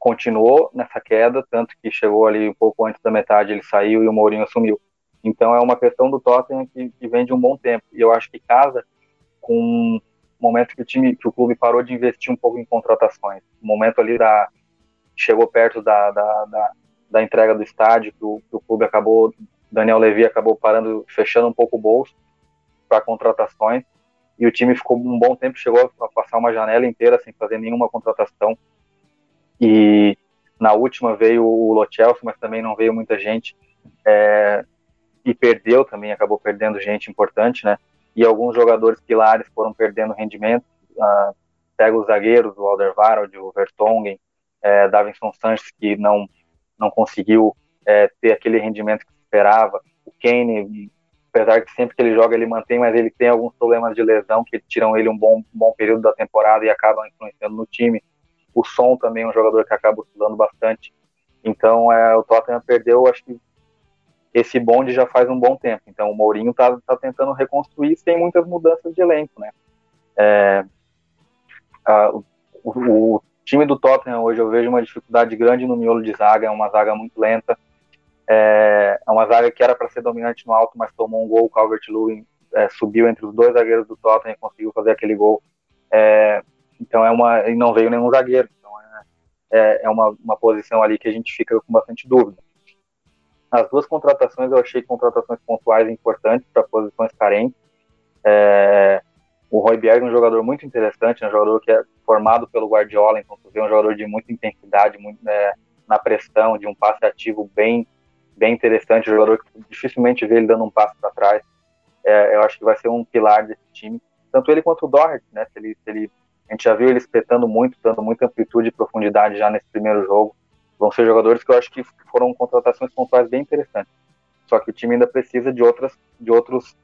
[0.00, 4.08] continuou nessa queda, tanto que chegou ali um pouco antes da metade, ele saiu e
[4.08, 4.80] o Mourinho assumiu.
[5.22, 7.84] Então é uma questão do Tottenham que, que vem de um bom tempo.
[7.92, 8.84] E eu acho que casa
[9.40, 10.02] com o
[10.40, 13.42] momento que o time, que o clube parou de investir um pouco em contratações.
[13.62, 14.48] O momento ali da
[15.14, 16.70] chegou perto da, da, da,
[17.10, 19.32] da entrega do estádio, que o, que o, clube acabou,
[19.70, 22.14] Daniel Levy acabou parando, fechando um pouco o bolso
[22.88, 23.84] para contratações.
[24.38, 27.58] E o time ficou um bom tempo, chegou a passar uma janela inteira sem fazer
[27.58, 28.56] nenhuma contratação.
[29.60, 30.16] E
[30.58, 33.56] na última veio o Lo Chelsea, mas também não veio muita gente.
[34.04, 34.64] É,
[35.24, 37.78] e perdeu também, acabou perdendo gente importante, né?
[38.14, 40.64] E alguns jogadores pilares foram perdendo rendimento.
[40.90, 41.34] Uh,
[41.76, 44.20] pega os zagueiros, o Alderweireld, o Vertonghen,
[44.62, 46.28] é, Davinson Sanches, que não,
[46.78, 49.80] não conseguiu é, ter aquele rendimento que esperava.
[50.04, 50.90] O Kane,
[51.32, 54.44] apesar que sempre que ele joga ele mantém, mas ele tem alguns problemas de lesão
[54.44, 58.02] que tiram ele um bom, um bom período da temporada e acabam influenciando no time.
[58.54, 60.94] O Som também é um jogador que acaba estudando bastante.
[61.42, 63.40] Então, é, o Tottenham perdeu, acho que
[64.32, 65.82] esse bonde já faz um bom tempo.
[65.86, 69.50] Então o Mourinho está tá tentando reconstruir sem muitas mudanças de elenco, né?
[70.16, 70.64] É,
[71.84, 72.22] a, o,
[72.64, 76.50] o, time do Tottenham hoje eu vejo uma dificuldade grande no miolo de zaga, é
[76.50, 77.58] uma zaga muito lenta.
[78.26, 81.44] É, é uma zaga que era para ser dominante no alto, mas tomou um gol.
[81.44, 85.42] O Calvert-Lewin é, subiu entre os dois zagueiros do Tottenham e conseguiu fazer aquele gol.
[85.90, 86.42] É,
[86.80, 88.48] então é uma e não veio nenhum zagueiro.
[88.58, 89.02] Então é,
[89.50, 92.42] é, é uma, uma posição ali que a gente fica com bastante dúvida.
[93.52, 97.54] As duas contratações eu achei contratações pontuais importantes para posições carentes.
[98.24, 99.02] É,
[99.50, 102.66] o Roy Bjerg é um jogador muito interessante, é um jogador que é formado pelo
[102.66, 105.52] Guardiola, então você vê um jogador de muita intensidade, muito, é,
[105.86, 107.86] na pressão, de um passe ativo bem,
[108.34, 111.42] bem interessante, um jogador que dificilmente vê ele dando um passo para trás.
[112.06, 114.00] É, eu acho que vai ser um pilar desse time,
[114.32, 115.44] tanto ele quanto o Doherty, né?
[115.52, 116.10] Se ele, se ele,
[116.48, 120.06] a gente já viu ele espetando muito, dando muita amplitude e profundidade já nesse primeiro
[120.06, 120.34] jogo
[120.82, 123.92] vão ser jogadores que eu acho que foram contratações pontuais bem interessantes.
[124.48, 126.76] Só que o time ainda precisa de outras, de outros,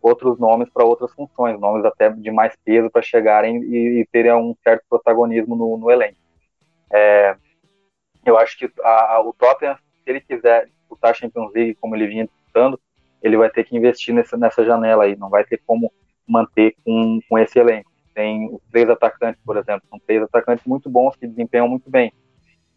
[0.00, 4.32] outros nomes para outras funções, nomes até de mais peso para chegarem e, e, terem
[4.34, 6.16] um certo protagonismo no, no elenco.
[6.92, 7.36] É,
[8.24, 11.96] eu acho que a, a, o Tottenham, se ele quiser disputar a Champions League como
[11.96, 12.78] ele vinha disputando,
[13.20, 15.92] ele vai ter que investir nessa, nessa janela aí, não vai ter como
[16.24, 17.90] manter com, com esse elenco.
[18.14, 22.12] Tem os três atacantes, por exemplo, são três atacantes muito bons que desempenham muito bem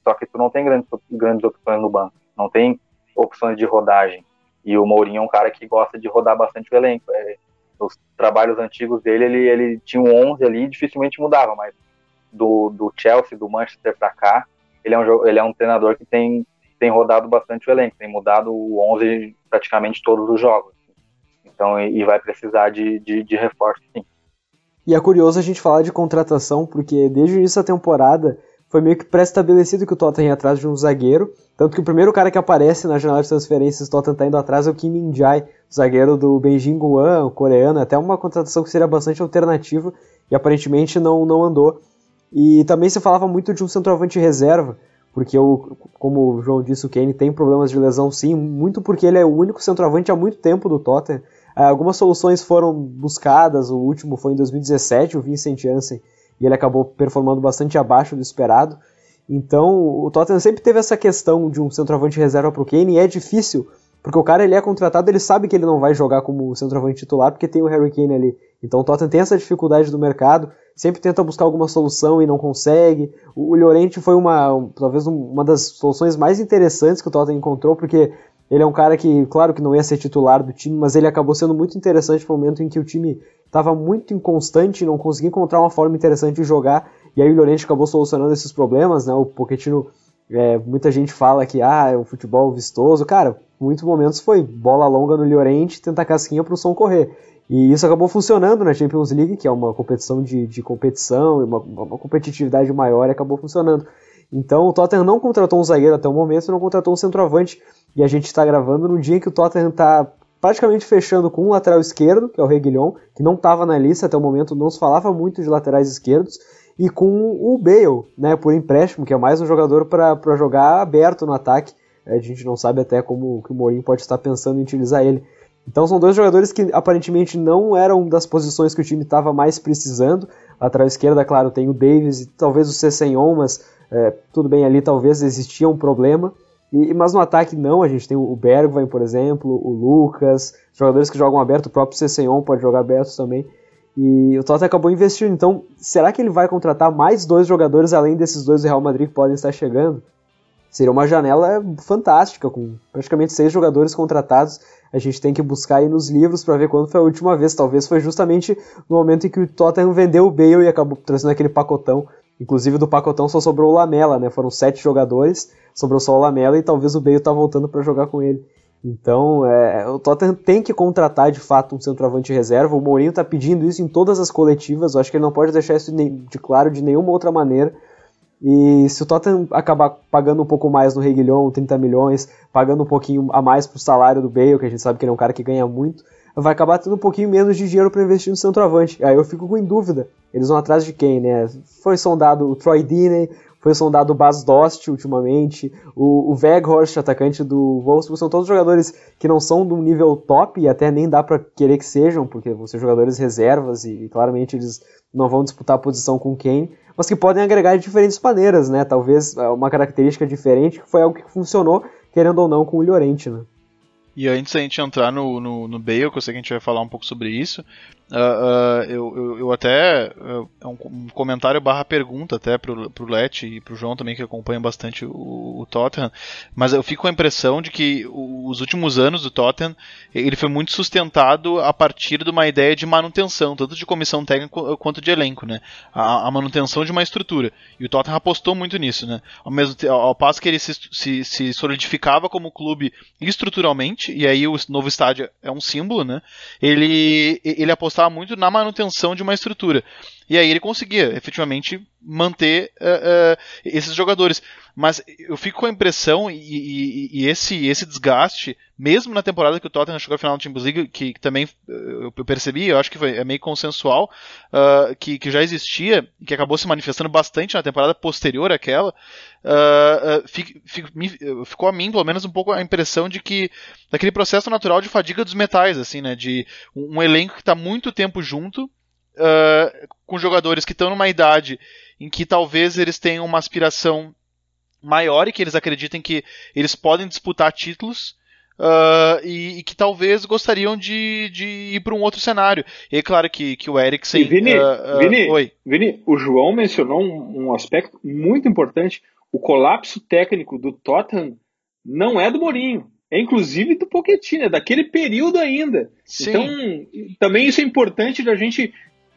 [0.04, 2.80] só que tu não tem grandes, grandes opções no banco, não tem
[3.16, 4.26] opções de rodagem.
[4.66, 7.06] E o Mourinho é um cara que gosta de rodar bastante o elenco.
[7.10, 7.38] É,
[7.80, 11.74] os trabalhos antigos dele, ele, ele tinha um 11 ali e dificilmente mudava, mas
[12.32, 14.46] do, do Chelsea, do Manchester para cá,
[14.84, 16.46] ele é, um, ele é um treinador que tem,
[16.80, 20.74] tem rodado bastante o elenco, tem mudado o 11 praticamente todos os jogos.
[21.46, 24.04] Então, e, e vai precisar de, de, de reforço, sim.
[24.86, 28.38] E é curioso a gente falar de contratação, porque desde o início da temporada
[28.74, 31.84] foi meio que pré-estabelecido que o Tottenham ia atrás de um zagueiro, tanto que o
[31.84, 34.74] primeiro cara que aparece na janela de transferências, o Tottenham tá indo atrás é o
[34.74, 39.94] Kim Min-jae, zagueiro do Beijing Guan, coreano, até uma contratação que seria bastante alternativa
[40.32, 41.82] e aparentemente não, não andou.
[42.32, 44.76] E também se falava muito de um centroavante reserva,
[45.14, 49.06] porque eu, como o João disse, o Kane tem problemas de lesão sim, muito porque
[49.06, 51.22] ele é o único centroavante há muito tempo do Tottenham.
[51.56, 56.02] Ah, algumas soluções foram buscadas, o último foi em 2017, o Vincent Janssen,
[56.40, 58.78] e ele acabou performando bastante abaixo do esperado.
[59.30, 62.98] Então, o Tottenham sempre teve essa questão de um centroavante reserva para o Kane, e
[63.00, 63.68] é difícil,
[64.02, 67.00] porque o cara ele é contratado, ele sabe que ele não vai jogar como centroavante
[67.00, 68.38] titular, porque tem o Harry Kane ali.
[68.62, 72.38] Então o Tottenham tem essa dificuldade do mercado, sempre tenta buscar alguma solução e não
[72.38, 73.14] consegue.
[73.34, 78.12] O, Llorente foi uma, talvez uma das soluções mais interessantes que o Tottenham encontrou, porque
[78.52, 81.08] ele é um cara que, claro que não ia ser titular do time, mas ele
[81.08, 83.22] acabou sendo muito interessante no momento em que o time
[83.54, 87.64] estava muito inconstante, não conseguia encontrar uma forma interessante de jogar, e aí o Llorente
[87.64, 89.14] acabou solucionando esses problemas, né?
[89.14, 89.86] O Pochettino,
[90.32, 94.88] é, muita gente fala que ah, é um futebol vistoso, cara, muitos momentos foi bola
[94.88, 97.16] longa no Llorente, tentar casquinha para o som correr.
[97.48, 101.60] E isso acabou funcionando na Champions League, que é uma competição de, de competição, uma,
[101.60, 103.86] uma competitividade maior, e acabou funcionando.
[104.32, 107.62] Então o Tottenham não contratou um zagueiro até o momento, não contratou um centroavante,
[107.96, 110.08] e a gente está gravando no dia em que o Tottenham está
[110.44, 114.08] praticamente fechando com o lateral esquerdo, que é o Reguilhon, que não estava na lista
[114.08, 116.38] até o momento, não se falava muito de laterais esquerdos,
[116.78, 121.26] e com o Bale, né, por empréstimo, que é mais um jogador para jogar aberto
[121.26, 121.74] no ataque.
[122.06, 125.24] A gente não sabe até como que o Mourinho pode estar pensando em utilizar ele.
[125.66, 129.58] Então são dois jogadores que aparentemente não eram das posições que o time estava mais
[129.60, 130.28] precisando.
[130.60, 134.82] Lateral esquerda, claro, tem o Davis e talvez o Cessenhon, mas é, tudo bem ali,
[134.82, 136.34] talvez existia um problema.
[136.74, 141.08] E, mas no ataque não, a gente tem o Bergwijn, por exemplo, o Lucas, jogadores
[141.08, 143.46] que jogam aberto, o próprio Cessenhon pode jogar aberto também.
[143.96, 145.32] E o Tottenham acabou investindo.
[145.32, 149.08] Então, será que ele vai contratar mais dois jogadores além desses dois do Real Madrid
[149.08, 150.02] que podem estar chegando?
[150.72, 154.60] Seria uma janela fantástica, com praticamente seis jogadores contratados.
[154.92, 157.54] A gente tem que buscar aí nos livros para ver quando foi a última vez.
[157.54, 158.58] Talvez foi justamente
[158.90, 162.08] no momento em que o Tottenham vendeu o Bale e acabou trazendo aquele pacotão
[162.44, 164.30] Inclusive do pacotão só sobrou o Lamela, né?
[164.30, 168.08] Foram sete jogadores, sobrou só o Lamela e talvez o Bale tá voltando para jogar
[168.08, 168.46] com ele.
[168.84, 172.76] Então, é, o Tottenham tem que contratar de fato um centroavante reserva.
[172.76, 174.94] O Mourinho está pedindo isso em todas as coletivas.
[174.94, 177.74] Eu acho que ele não pode deixar isso de claro de nenhuma outra maneira.
[178.42, 182.86] E se o Tottenham acabar pagando um pouco mais no Reguilhão, 30 milhões, pagando um
[182.86, 185.18] pouquinho a mais pro salário do Bale, que a gente sabe que ele é um
[185.18, 186.04] cara que ganha muito,
[186.36, 189.04] vai acabar tendo um pouquinho menos de dinheiro para investir no centroavante.
[189.04, 190.08] Aí eu fico em dúvida.
[190.34, 191.48] Eles vão atrás de quem, né?
[191.84, 193.30] Foi sondado o Troy Deeney,
[193.64, 198.94] foi sondado o Bas Dost ultimamente, o, o Weghorst, atacante do Wolfsburg, são todos jogadores
[199.18, 202.28] que não são de um nível top e até nem dá para querer que sejam,
[202.28, 206.36] porque vão ser jogadores reservas e, e claramente eles não vão disputar a posição com
[206.36, 208.84] quem, mas que podem agregar de diferentes maneiras, né?
[208.84, 212.84] Talvez é, uma característica diferente que foi algo que funcionou, querendo ou não, com o
[212.84, 213.42] Llorente, né?
[214.16, 216.50] E antes da gente entrar no, no, no Bale, que eu sei que a gente
[216.52, 217.66] vai falar um pouco sobre isso,
[218.14, 220.14] Uh, eu, eu, eu, até.
[220.62, 224.62] É um, comentário barra pergunta até pro, pro Let e pro João também, que acompanham
[224.62, 226.12] bastante o, o, Tottenham.
[226.56, 229.76] Mas eu fico com a impressão de que os últimos anos do Tottenham
[230.14, 234.78] ele foi muito sustentado a partir de uma ideia de manutenção, tanto de comissão técnica
[234.78, 235.60] quanto de elenco, né?
[235.92, 237.52] A, a manutenção de uma estrutura.
[237.80, 239.24] E o Tottenham apostou muito nisso, né?
[239.44, 244.28] Ao, mesmo ao, ao passo que ele se, se, se solidificava como clube estruturalmente, e
[244.28, 246.22] aí o novo estádio é um símbolo, né?
[246.62, 249.84] Ele, ele apostou muito na manutenção de uma estrutura.
[250.30, 254.42] E aí ele conseguia efetivamente manter uh, uh, esses jogadores.
[254.76, 259.60] Mas eu fico com a impressão, e, e, e, esse, esse desgaste, mesmo na temporada
[259.60, 262.80] que o Tottenham chegou à final do Champions League, que, que também eu percebi, eu
[262.80, 264.10] acho que foi, é meio consensual,
[264.52, 268.92] uh, que, que já existia, e que acabou se manifestando bastante na temporada posterior àquela,
[270.26, 271.10] fico, fico, me,
[271.46, 273.52] ficou a mim, pelo menos, um pouco a impressão de que
[273.92, 276.16] daquele processo natural de fadiga dos metais, assim, né?
[276.16, 278.68] De um, um elenco que está muito tempo junto,
[279.14, 281.60] uh, com jogadores que estão numa idade
[282.00, 284.14] em que talvez eles tenham uma aspiração
[284.82, 286.24] maior e que eles acreditem que
[286.56, 288.16] eles podem disputar títulos.
[288.60, 292.64] Uh, e, e, que talvez gostariam de, de ir para um outro cenário.
[292.92, 294.22] E é claro que, que o Eriksen.
[294.22, 295.52] E Vini, uh, uh, Vini, oi.
[295.66, 299.02] Vini, o João mencionou um, um, aspecto muito importante.
[299.32, 301.36] O colapso técnico do Tottenham
[301.84, 302.86] não é do Mourinho.
[303.10, 305.92] É inclusive do Pochettino, é daquele período ainda.
[306.06, 306.30] Sim.
[306.30, 308.72] Então, também isso é importante da gente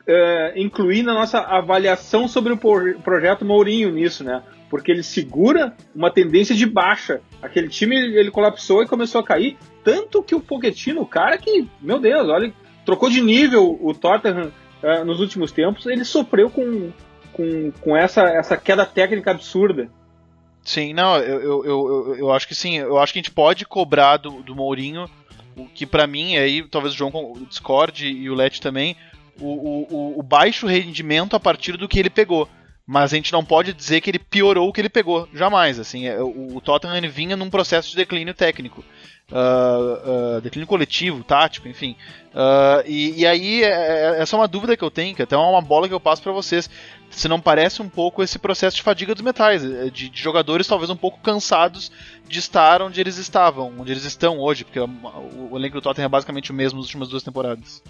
[0.09, 2.59] uh, incluir na nossa avaliação sobre o
[3.03, 4.43] projeto Mourinho nisso, né?
[4.69, 7.21] Porque ele segura uma tendência de baixa.
[7.41, 11.69] Aquele time ele colapsou e começou a cair, tanto que o Pochettino, o cara que,
[11.81, 12.53] meu Deus, olha,
[12.85, 14.53] trocou de nível o Tottenham
[14.83, 16.93] uh, nos últimos tempos, ele sofreu com
[17.37, 19.91] com, com essa, essa queda técnica absurda.
[20.63, 22.79] Sim, não, eu, eu, eu, eu, acho que sim.
[22.79, 25.09] Eu acho que a gente pode cobrar do, do Mourinho,
[25.55, 28.97] o que para mim, aí talvez o João discorde e o Let também,
[29.41, 32.49] o, o, o baixo rendimento a partir do que ele pegou
[32.87, 35.81] mas a gente não pode dizer que ele piorou o que ele pegou, jamais.
[35.81, 38.85] Assim, é, o, Tottenham vinha num processo de declínio técnico,
[39.33, 41.97] uh, uh, declínio coletivo, tático, enfim.
[42.33, 45.35] Uh, e, e, aí é, é, essa é uma dúvida que eu tenho, que até
[45.35, 46.71] é uma bola que eu passo para vocês.
[47.11, 50.89] Se não parece um pouco esse processo de fadiga dos metais, de, de, jogadores talvez
[50.89, 51.91] um pouco cansados
[52.29, 56.09] de estar onde eles estavam, onde eles estão hoje, porque o elenco do Tottenham é
[56.09, 57.83] basicamente o mesmo nas últimas duas temporadas.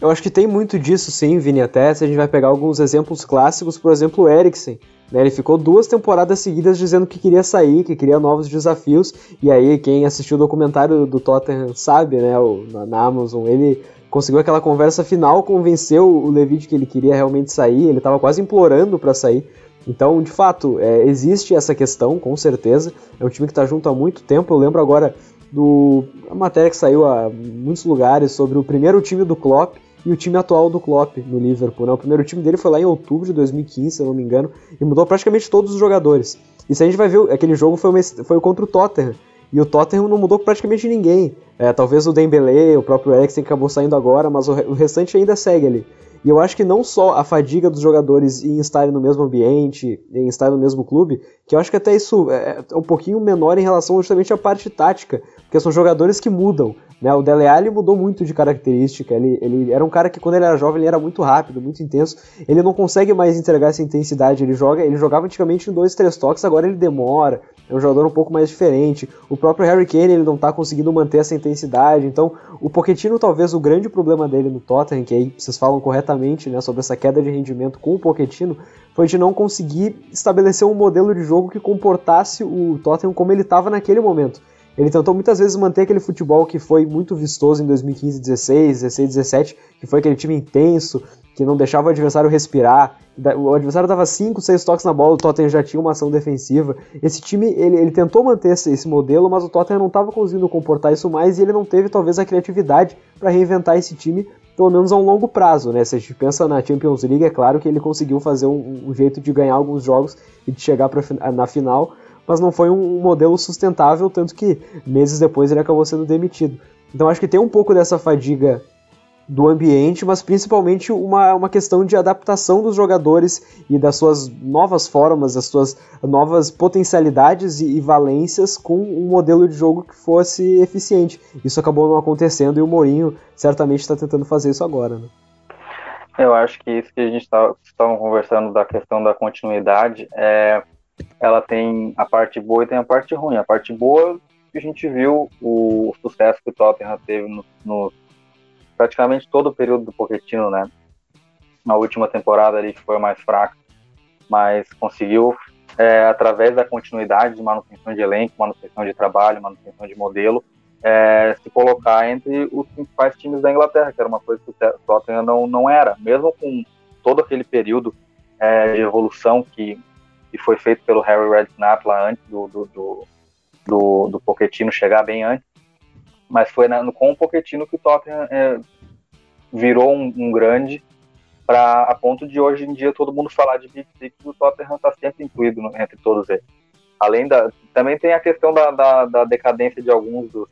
[0.00, 2.78] Eu acho que tem muito disso sim, Vini, até se a gente vai pegar alguns
[2.78, 4.78] exemplos clássicos, por exemplo, o Eriksen.
[5.10, 9.50] Né, ele ficou duas temporadas seguidas dizendo que queria sair, que queria novos desafios, e
[9.50, 14.38] aí quem assistiu o documentário do Tottenham sabe, né, o, na, na Amazon, ele conseguiu
[14.38, 18.40] aquela conversa final, convenceu o Levi de que ele queria realmente sair, ele estava quase
[18.40, 19.44] implorando para sair.
[19.86, 22.92] Então, de fato, é, existe essa questão, com certeza.
[23.18, 24.52] É um time que está junto há muito tempo.
[24.52, 25.14] Eu lembro agora
[25.50, 30.12] do a matéria que saiu a muitos lugares sobre o primeiro time do Klopp, e
[30.12, 31.86] o time atual do Klopp no Liverpool.
[31.86, 31.92] Né?
[31.92, 34.50] O primeiro time dele foi lá em outubro de 2015, se eu não me engano,
[34.80, 36.38] e mudou praticamente todos os jogadores.
[36.68, 39.14] E se a gente vai ver, aquele jogo foi, uma, foi contra o Tottenham,
[39.52, 41.34] e o Tottenham não mudou praticamente ninguém.
[41.58, 45.34] É, talvez o Dembélé, o próprio Eriksen acabou saindo agora, mas o, o restante ainda
[45.34, 45.86] segue ali.
[46.24, 50.00] E eu acho que não só a fadiga dos jogadores em estarem no mesmo ambiente,
[50.12, 53.20] em estarem no mesmo clube, que eu acho que até isso é, é um pouquinho
[53.20, 56.74] menor em relação justamente à parte tática, porque são jogadores que mudam.
[57.00, 57.14] Né?
[57.14, 59.14] O Dele Alli mudou muito de característica.
[59.14, 61.82] Ele, ele era um cara que quando ele era jovem ele era muito rápido, muito
[61.82, 62.16] intenso.
[62.46, 64.42] Ele não consegue mais entregar essa intensidade.
[64.42, 66.44] Ele joga, ele jogava antigamente em dois, três toques.
[66.44, 67.40] Agora ele demora.
[67.68, 69.08] É um jogador um pouco mais diferente.
[69.28, 72.06] O próprio Harry Kane ele não está conseguindo manter essa intensidade.
[72.06, 76.48] Então o Pochettino talvez o grande problema dele no Tottenham, que aí vocês falam corretamente,
[76.48, 78.56] né, sobre essa queda de rendimento com o Pochettino,
[78.94, 83.42] foi de não conseguir estabelecer um modelo de jogo que comportasse o Tottenham como ele
[83.42, 84.40] estava naquele momento.
[84.78, 89.08] Ele tentou muitas vezes manter aquele futebol que foi muito vistoso em 2015, 16, 16,
[89.08, 91.02] 17, que foi aquele time intenso,
[91.34, 92.96] que não deixava o adversário respirar.
[93.36, 96.76] O adversário dava 5, 6 toques na bola, o Tottenham já tinha uma ação defensiva.
[97.02, 100.48] Esse time, ele, ele tentou manter esse, esse, modelo, mas o Tottenham não estava conseguindo
[100.48, 104.70] comportar isso mais e ele não teve talvez a criatividade para reinventar esse time, pelo
[104.70, 105.72] menos a um longo prazo.
[105.72, 105.84] Né?
[105.84, 108.94] Se a gente pensa na Champions League, é claro que ele conseguiu fazer um, um
[108.94, 110.16] jeito de ganhar alguns jogos
[110.46, 111.02] e de chegar pra,
[111.32, 111.94] na final,
[112.28, 116.60] mas não foi um modelo sustentável, tanto que meses depois ele acabou sendo demitido.
[116.94, 118.62] Então acho que tem um pouco dessa fadiga
[119.28, 124.88] do ambiente, mas principalmente uma, uma questão de adaptação dos jogadores e das suas novas
[124.88, 130.60] formas, das suas novas potencialidades e, e, valências com um modelo de jogo que fosse
[130.62, 131.20] eficiente.
[131.44, 134.96] Isso acabou não acontecendo e o Mourinho certamente está tentando fazer isso agora.
[134.96, 135.08] Né?
[136.18, 140.62] Eu acho que isso que a gente estava tá, conversando da questão da continuidade é
[141.20, 143.36] ela tem a parte boa e tem a parte ruim.
[143.36, 144.20] A parte boa
[144.58, 147.92] a gente viu o sucesso que o Tottenham teve no, no
[148.76, 150.70] praticamente todo o período do Pochettino, né?
[151.64, 153.56] Na última temporada ali que foi mais fraca,
[154.28, 155.36] mas conseguiu
[155.76, 160.44] é, através da continuidade de manutenção de elenco, manutenção de trabalho, manutenção de modelo,
[160.82, 164.78] é, se colocar entre os principais times da Inglaterra, que era uma coisa que o
[164.86, 166.64] Tottenham não, não era, mesmo com
[167.02, 167.94] todo aquele período
[168.38, 169.78] é, de evolução que
[170.30, 173.08] que foi feito pelo Harry Redknapp lá antes do, do, do,
[173.66, 175.46] do, do Pochettino chegar bem antes,
[176.28, 178.60] mas foi na, com o Pochettino que o Tottenham é,
[179.52, 180.82] virou um, um grande
[181.46, 184.76] para a ponto de hoje em dia todo mundo falar de Big Six o Tottenham
[184.76, 186.44] está sempre incluído no, entre todos eles.
[187.00, 190.48] Além da, também tem a questão da, da, da decadência de alguns dos,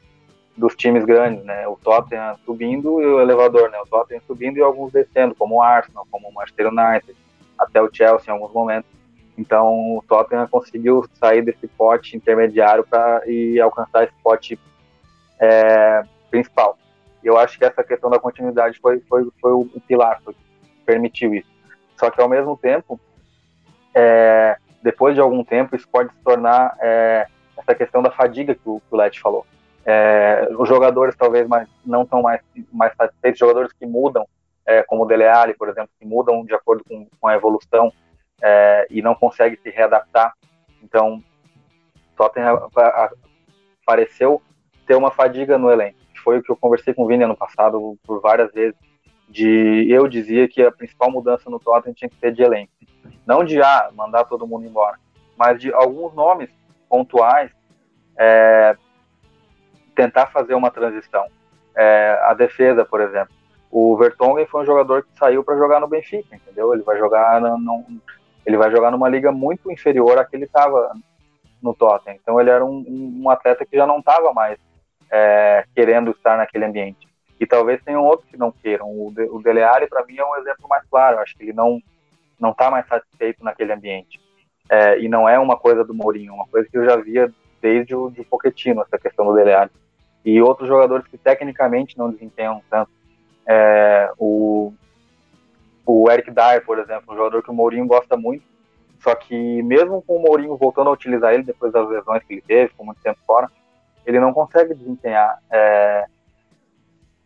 [0.57, 1.69] dos times grandes, né?
[1.69, 3.79] O Tottenham subindo e o elevador, né?
[3.81, 7.15] O Tottenham subindo e alguns descendo, como o Arsenal, como o Manchester United,
[7.59, 8.89] até o Chelsea em alguns momentos.
[9.37, 14.59] Então o Tottenham conseguiu sair desse pote intermediário para e alcançar esse pote
[15.39, 16.79] é, principal.
[17.23, 20.35] Eu acho que essa questão da continuidade foi, foi, foi o, pilar que
[20.85, 21.49] permitiu isso.
[21.99, 23.01] Só que ao mesmo tempo,
[23.95, 27.27] é, depois de algum tempo, isso pode se tornar é,
[27.57, 29.45] essa questão da fadiga que o, que o Leti falou.
[29.85, 32.41] É, os jogadores talvez mais, não estão mais,
[32.73, 34.27] mais satisfeitos, jogadores que mudam,
[34.67, 37.93] é, como o Dele Alli, por exemplo, que mudam de acordo com, com a evolução
[38.43, 40.35] é, e não consegue se readaptar.
[40.83, 41.23] Então,
[42.17, 42.69] Tottenham
[43.85, 44.43] pareceu
[44.87, 45.99] ter uma fadiga no elenco.
[46.23, 48.77] Foi o que eu conversei com o Vini ano passado por várias vezes.
[49.29, 52.73] De eu dizia que a principal mudança no Tottenham tinha que ser de elenco,
[53.27, 54.99] não de ah, mandar todo mundo embora,
[55.37, 56.49] mas de alguns nomes
[56.89, 57.51] pontuais
[58.17, 58.77] é,
[59.97, 61.27] tentar fazer uma transição.
[61.75, 63.35] É, a defesa, por exemplo,
[63.69, 66.73] O Vertonghen foi um jogador que saiu para jogar no Benfica, entendeu?
[66.73, 67.41] Ele vai jogar
[68.47, 70.93] ele vai jogar numa liga muito inferior à que ele estava
[71.63, 72.17] no Tottenham.
[72.23, 72.85] Então ele era um,
[73.23, 74.59] um atleta que já não estava mais
[75.11, 77.07] é, querendo estar naquele ambiente.
[77.39, 78.89] E talvez tenham outros que não queiram.
[78.89, 81.17] O, de, o Dele Alli, para mim, é um exemplo mais claro.
[81.17, 81.81] Eu acho que ele não
[82.39, 84.21] não está mais satisfeito naquele ambiente.
[84.69, 87.33] É, e não é uma coisa do Mourinho, é uma coisa que eu já via
[87.63, 89.71] desde o de Pochettino, essa questão do Dele Alli.
[90.25, 92.91] E outros jogadores que tecnicamente não desempenham tanto.
[93.47, 94.75] É, o,
[95.87, 98.45] o Eric Dyer, por exemplo, um jogador que o Mourinho gosta muito,
[98.99, 102.43] só que mesmo com o Mourinho voltando a utilizar ele depois das lesões que ele
[102.43, 103.49] teve, com muito tempo fora,
[104.05, 106.07] ele não consegue desempenhar é,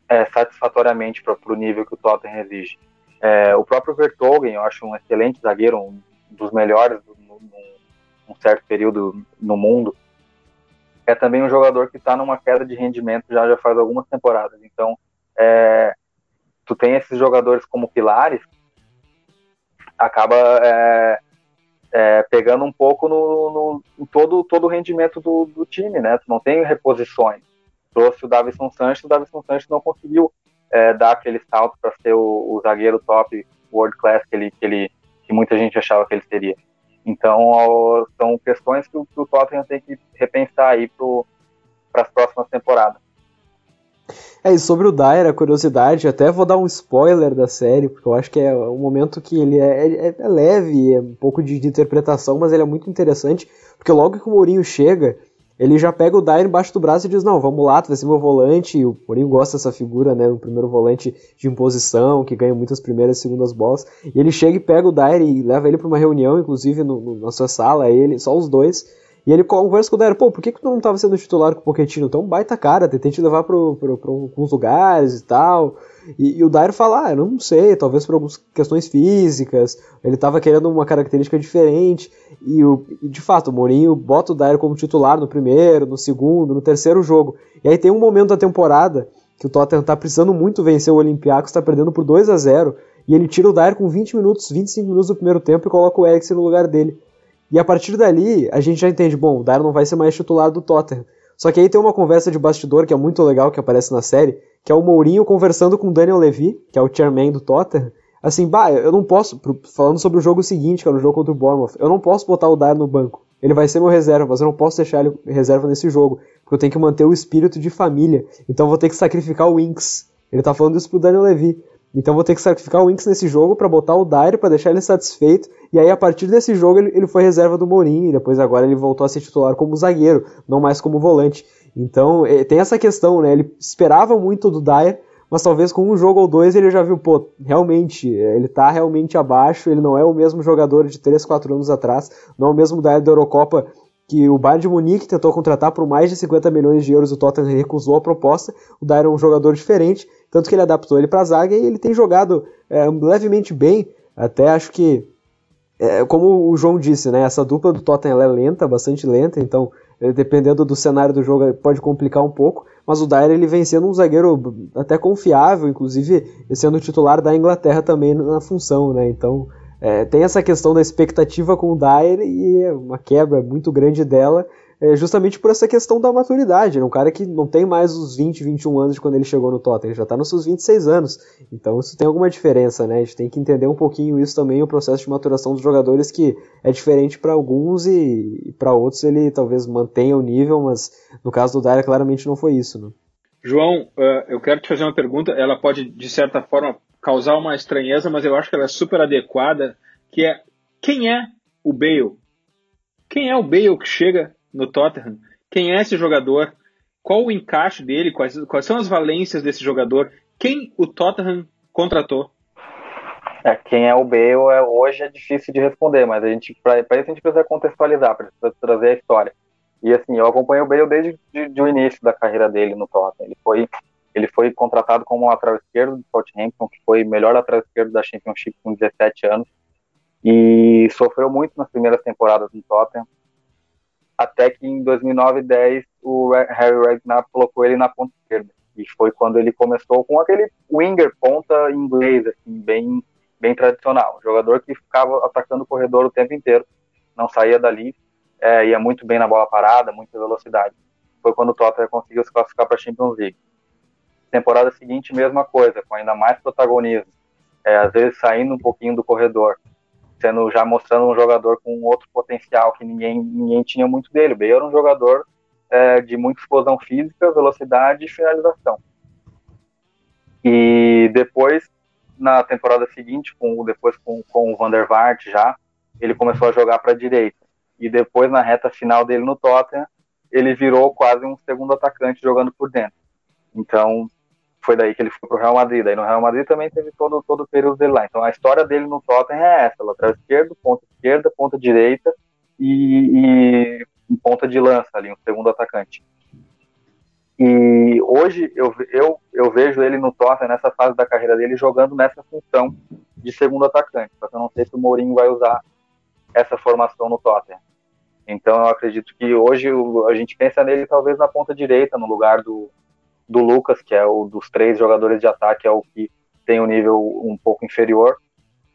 [0.08, 2.78] é, satisfatoriamente para o nível que o Tottenham exige.
[3.20, 6.00] É, o próprio Vertogen, eu acho um excelente zagueiro, um
[6.30, 7.00] dos melhores
[8.30, 9.94] num certo período no mundo.
[11.06, 14.60] É também um jogador que está numa queda de rendimento já, já faz algumas temporadas.
[14.62, 14.96] Então,
[15.36, 15.94] é,
[16.70, 18.40] tu tem esses jogadores como pilares,
[19.98, 21.18] acaba é,
[21.92, 26.16] é, pegando um pouco no, no, todo, todo o rendimento do, do, time, né?
[26.18, 27.42] Tu não tem reposições.
[27.92, 30.32] Trouxe o Davison Sanches, o Davison Sanches não conseguiu
[30.70, 34.64] é, dar aquele salto para ser o, o, zagueiro top world class que ele, que
[34.64, 34.90] ele
[35.24, 36.54] que muita gente achava que ele seria.
[37.04, 40.88] Então são questões que o, que o Tottenham tem que repensar aí
[41.92, 43.02] para as próximas temporadas.
[44.42, 48.08] É, e sobre o Dyer, a curiosidade, até vou dar um spoiler da série, porque
[48.08, 51.42] eu acho que é um momento que ele é, é, é leve, é um pouco
[51.42, 55.16] de, de, interpretação, mas ele é muito interessante, porque logo que o Mourinho chega,
[55.58, 57.96] ele já pega o Dyer embaixo do braço e diz, não, vamos lá, tu vai
[57.96, 62.24] ser meu volante, e o Mourinho gosta dessa figura, né, o primeiro volante de imposição,
[62.24, 65.42] que ganha muitas primeiras e segundas bolas, e ele chega e pega o Dyer e
[65.42, 68.86] leva ele para uma reunião, inclusive no, no, na sua sala, ele, só os dois,
[69.26, 71.54] e ele conversa com o Dyer, pô, por que, que tu não estava sendo titular
[71.54, 72.06] com o Pochettino?
[72.06, 75.76] Então baita cara, tentei te levar para alguns lugares e tal,
[76.18, 80.14] e, e o Dyer fala, ah, eu não sei, talvez por algumas questões físicas, ele
[80.14, 82.10] estava querendo uma característica diferente,
[82.46, 85.98] e, o, e de fato, o Mourinho bota o Dyer como titular no primeiro, no
[85.98, 87.36] segundo, no terceiro jogo.
[87.62, 89.08] E aí tem um momento da temporada
[89.38, 92.76] que o Tottenham está precisando muito vencer o Olympiacos, está perdendo por 2 a 0
[93.08, 96.00] e ele tira o Dyer com 20 minutos, 25 minutos do primeiro tempo e coloca
[96.00, 97.00] o Eriksen no lugar dele.
[97.50, 100.14] E a partir dali, a gente já entende, bom, o Dyer não vai ser mais
[100.14, 101.04] titular do Tottenham.
[101.36, 104.02] Só que aí tem uma conversa de bastidor que é muito legal, que aparece na
[104.02, 107.40] série, que é o Mourinho conversando com o Daniel Levy, que é o chairman do
[107.40, 107.90] Tottenham,
[108.22, 109.40] assim, bah, eu não posso,
[109.74, 112.26] falando sobre o jogo seguinte, que era o jogo contra o Bournemouth, eu não posso
[112.26, 113.22] botar o Dyer no banco.
[113.42, 116.54] Ele vai ser meu reserva, mas eu não posso deixar ele reserva nesse jogo, porque
[116.54, 118.24] eu tenho que manter o espírito de família.
[118.48, 120.10] Então vou ter que sacrificar o Winks.
[120.30, 121.58] Ele tá falando isso pro Daniel Levy.
[121.94, 124.70] Então vou ter que sacrificar o Winks nesse jogo para botar o Dyer para deixar
[124.70, 125.48] ele satisfeito.
[125.72, 128.64] E aí a partir desse jogo ele, ele foi reserva do Mourinho e depois agora
[128.64, 131.44] ele voltou a ser titular como zagueiro, não mais como volante.
[131.76, 133.32] Então é, tem essa questão, né?
[133.32, 136.96] Ele esperava muito do Dyer, mas talvez com um jogo ou dois ele já viu,
[136.96, 141.24] pô, realmente, é, ele tá realmente abaixo, ele não é o mesmo jogador de 3,
[141.24, 143.66] 4 anos atrás, não é o mesmo Dyer da Eurocopa
[144.10, 147.16] que o Bayern de Munique tentou contratar por mais de 50 milhões de euros, o
[147.16, 151.06] Tottenham recusou a proposta, o Dyer é um jogador diferente, tanto que ele adaptou ele
[151.06, 155.08] para a zaga e ele tem jogado é, levemente bem, até acho que,
[155.78, 159.70] é, como o João disse, né, essa dupla do Tottenham é lenta, bastante lenta, então
[160.00, 163.64] é, dependendo do cenário do jogo pode complicar um pouco, mas o Dyer ele vem
[163.64, 169.08] sendo um zagueiro até confiável, inclusive sendo titular da Inglaterra também na função, né?
[169.08, 169.46] Então
[169.80, 174.04] é, tem essa questão da expectativa com o Dyer e é uma quebra muito grande
[174.04, 174.46] dela,
[174.80, 176.78] é, justamente por essa questão da maturidade.
[176.78, 179.50] É um cara que não tem mais os 20, 21 anos de quando ele chegou
[179.50, 181.18] no Tottenham, ele já está nos seus 26 anos.
[181.52, 182.96] Então isso tem alguma diferença, né?
[182.96, 186.10] A gente tem que entender um pouquinho isso também, o processo de maturação dos jogadores,
[186.10, 190.90] que é diferente para alguns e, e para outros ele talvez mantenha o nível, mas
[191.24, 192.90] no caso do Dyer claramente não foi isso, né?
[193.42, 197.54] João, uh, eu quero te fazer uma pergunta, ela pode de certa forma causar uma
[197.54, 199.76] estranheza, mas eu acho que ela é super adequada,
[200.12, 200.42] que é
[200.80, 201.26] quem é
[201.64, 202.16] o Bale?
[203.08, 205.18] Quem é o Bale que chega no Tottenham.
[205.50, 206.52] Quem é esse jogador?
[207.02, 208.12] Qual o encaixe dele?
[208.12, 210.12] Quais, quais são as valências desse jogador?
[210.38, 212.30] Quem o Tottenham contratou?
[213.42, 216.80] É, quem é o Bale é, hoje é difícil de responder, mas a gente para
[216.80, 219.32] isso a gente precisa contextualizar, precisa trazer a história.
[219.82, 222.86] E assim, eu acompanho o Bale desde de, de, o início da carreira dele no
[222.86, 223.28] Tottenham.
[223.28, 223.68] Ele foi
[224.14, 228.56] ele foi contratado como lateral esquerdo do Southampton, que foi melhor lateral esquerdo da Championship
[228.62, 229.48] com 17 anos,
[230.24, 233.06] e sofreu muito nas primeiras temporadas no Tottenham
[234.20, 238.50] até que em 2009 e 10 o Harry Redknapp colocou ele na ponta esquerda.
[238.76, 243.02] E foi quando ele começou com aquele winger ponta inglês, assim, bem,
[243.40, 244.20] bem tradicional.
[244.22, 246.66] jogador que ficava atacando o corredor o tempo inteiro,
[247.16, 247.96] não saía dali,
[248.38, 250.74] é, ia muito bem na bola parada, muita velocidade.
[251.22, 253.38] Foi quando o Tottenham conseguiu se classificar para a Champions League.
[254.30, 257.12] Temporada seguinte, mesma coisa, com ainda mais protagonismo.
[257.64, 259.56] É, às vezes saindo um pouquinho do corredor,
[260.20, 264.34] sendo já mostrando um jogador com outro potencial que ninguém, ninguém tinha muito dele.
[264.34, 265.26] O Bale era um jogador
[265.68, 268.78] é, de muita explosão física, velocidade e finalização.
[270.42, 271.68] E depois,
[272.18, 275.56] na temporada seguinte, com, depois com, com o Van der Vaart já,
[276.00, 277.36] ele começou a jogar para a direita.
[277.78, 279.86] E depois, na reta final dele no Tottenham,
[280.30, 282.98] ele virou quase um segundo atacante jogando por dentro.
[283.54, 284.08] Então,
[284.62, 285.84] foi daí que ele foi pro Real Madrid.
[285.84, 288.04] Daí no Real Madrid também teve todo, todo o período dele lá.
[288.04, 292.12] Então a história dele no Tottenham é essa: lateral esquerdo, ponta esquerda, ponta direita
[292.58, 296.04] e, e ponta de lança ali, um segundo atacante.
[297.38, 301.94] E hoje eu, eu, eu vejo ele no Tottenham, nessa fase da carreira dele, jogando
[301.94, 302.76] nessa função
[303.16, 304.12] de segundo atacante.
[304.20, 305.62] Só que eu não sei se o Mourinho vai usar
[306.34, 307.58] essa formação no Tottenham.
[308.28, 309.70] Então eu acredito que hoje
[310.08, 312.70] a gente pensa nele talvez na ponta direita, no lugar do,
[313.30, 316.10] do Lucas, que é o dos três jogadores de ataque, é o que
[316.44, 318.16] tem um nível um pouco inferior.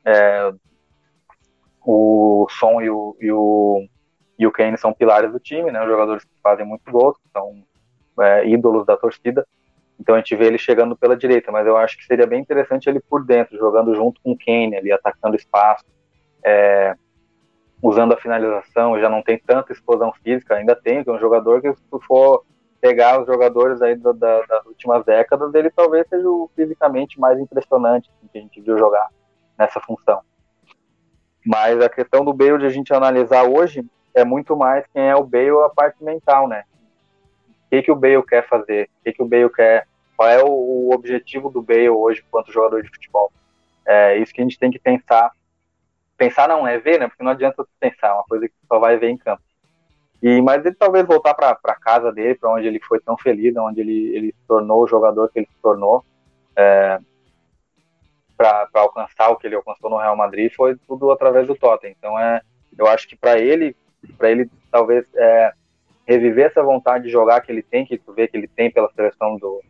[0.06, 0.50] É,
[1.86, 3.86] o Son e o, e o,
[4.40, 5.86] e o Kane são pilares do time, né?
[5.86, 7.66] Jogadores que fazem muito gols, são
[8.22, 9.46] é, ídolos da torcida.
[10.00, 12.90] Então a gente vê ele chegando pela direita, mas eu acho que seria bem interessante
[12.90, 15.84] ele por dentro, jogando junto com o Kane ali, atacando espaço,
[16.46, 16.96] é,
[17.82, 21.74] usando a finalização, já não tem tanta explosão física, ainda tem, é um jogador que
[21.74, 22.46] se for
[22.82, 27.40] pegar os jogadores aí da, da, das últimas décadas, ele talvez seja o fisicamente mais
[27.40, 29.10] impressionante assim, que a gente viu jogar
[29.58, 30.22] nessa função.
[31.46, 35.16] Mas a questão do Bale de a gente analisar hoje é muito mais quem é
[35.16, 36.64] o Bale a parte mental, né?
[37.66, 38.90] O que, que o Bale quer fazer?
[39.00, 39.88] O que, que o Bale quer?
[40.16, 43.32] Qual é o, o objetivo do Bale hoje enquanto jogador de futebol?
[43.86, 45.32] É isso que a gente tem que pensar.
[46.18, 47.08] Pensar não é ver, né?
[47.08, 49.44] Porque não adianta pensar, é uma coisa que só vai ver em campo.
[50.22, 53.82] E, mas ele talvez voltar para casa dele, para onde ele foi tão feliz, onde
[53.82, 56.04] ele, ele se tornou o jogador que ele se tornou,
[56.56, 57.00] é,
[58.38, 61.96] para alcançar o que ele alcançou no Real Madrid, foi tudo através do Tottenham.
[61.98, 62.42] Então, é,
[62.78, 63.76] eu acho que para ele,
[64.18, 65.54] para ele talvez é,
[66.06, 68.92] reviver essa vontade de jogar que ele tem, que tu vê que ele tem pela
[68.94, 69.62] seleção do,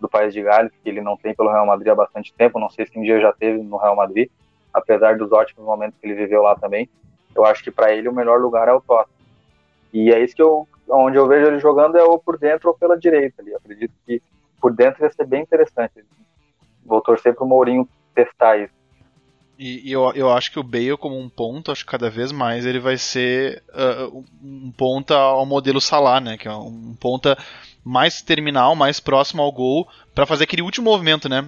[0.00, 2.70] do País de Gales, que ele não tem pelo Real Madrid há bastante tempo, não
[2.70, 4.30] sei se um dia já teve no Real Madrid,
[4.72, 6.88] apesar dos ótimos momentos que ele viveu lá também.
[7.34, 9.19] Eu acho que para ele o melhor lugar é o Tottenham.
[9.92, 12.74] E é isso que eu, onde eu vejo ele jogando é ou por dentro ou
[12.76, 13.50] pela direita ali.
[13.50, 14.22] Eu acredito que
[14.60, 16.04] por dentro ia ser bem interessante.
[16.84, 18.80] Vou torcer pro Mourinho testar isso.
[19.58, 22.32] E, e eu, eu acho que o Bale como um ponto, acho que cada vez
[22.32, 26.38] mais ele vai ser uh, um ponta ao modelo Salah, né?
[26.38, 27.36] Que é um ponta
[27.84, 31.46] mais terminal, mais próximo ao gol, para fazer aquele último movimento, né?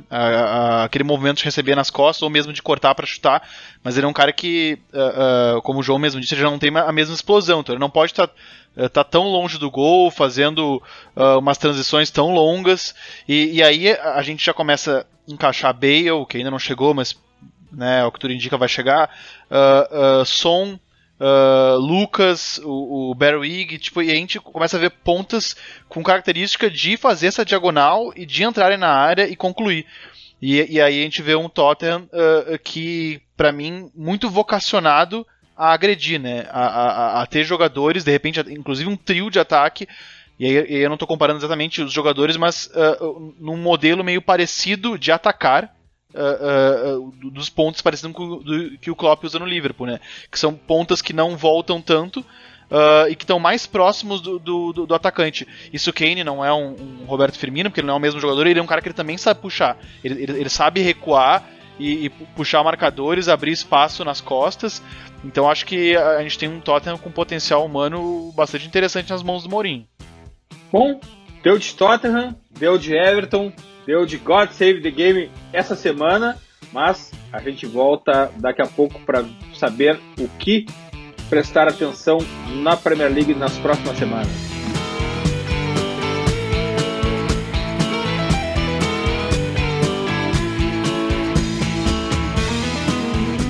[0.85, 3.47] aquele movimento de receber nas costas ou mesmo de cortar para chutar.
[3.83, 6.51] Mas ele é um cara que, uh, uh, como o João mesmo disse, ele já
[6.51, 7.61] não tem a mesma explosão.
[7.61, 10.83] Então ele não pode estar tá, tá tão longe do gol, fazendo
[11.39, 12.95] umas transições tão longas.
[13.29, 17.15] E, e, aí a gente já começa a encaixar Bale, que ainda não chegou, mas
[17.71, 19.11] né, o que tudo indica vai chegar.
[20.25, 20.79] Son
[21.23, 23.17] uh, Lucas, o, o
[23.79, 25.57] tipo, e a gente começa a ver pontas
[25.89, 29.87] com característica de fazer essa diagonal e de entrarem na área e concluir.
[30.41, 35.25] E, e aí a gente vê um Tottenham uh, que, para mim, muito vocacionado
[35.57, 36.47] a agredir, né?
[36.51, 39.87] A, a, a, ter jogadores, de repente, inclusive um trio de ataque.
[40.41, 44.21] E e aí eu não estou comparando exatamente os jogadores, mas uh, num modelo meio
[44.21, 45.73] parecido de atacar
[46.15, 50.01] uh, uh, dos pontos parecidos com do, que o Klopp usa no Liverpool, né?
[50.31, 52.25] Que são pontas que não voltam tanto
[53.11, 55.47] e que estão mais próximos do, do, do, atacante.
[55.71, 58.47] Isso Kane não é um, um, Roberto Firmino, porque ele não é o mesmo jogador,
[58.47, 59.77] ele é um cara que ele também sabe puxar.
[60.03, 61.47] Ele, ele, ele sabe recuar
[61.79, 64.83] e, e, puxar marcadores, abrir espaço nas costas.
[65.25, 69.43] Então acho que a gente tem um Tottenham com potencial humano bastante interessante nas mãos
[69.43, 69.87] do Mourinho.
[70.71, 71.01] Bom,
[71.43, 73.53] deu de Tottenham, deu de Everton,
[73.87, 76.39] deu de God Save the Game essa semana,
[76.73, 79.25] mas a gente volta daqui a pouco para
[79.55, 80.67] saber o que
[81.29, 82.19] prestar atenção
[82.63, 84.53] na Premier League nas próximas semanas.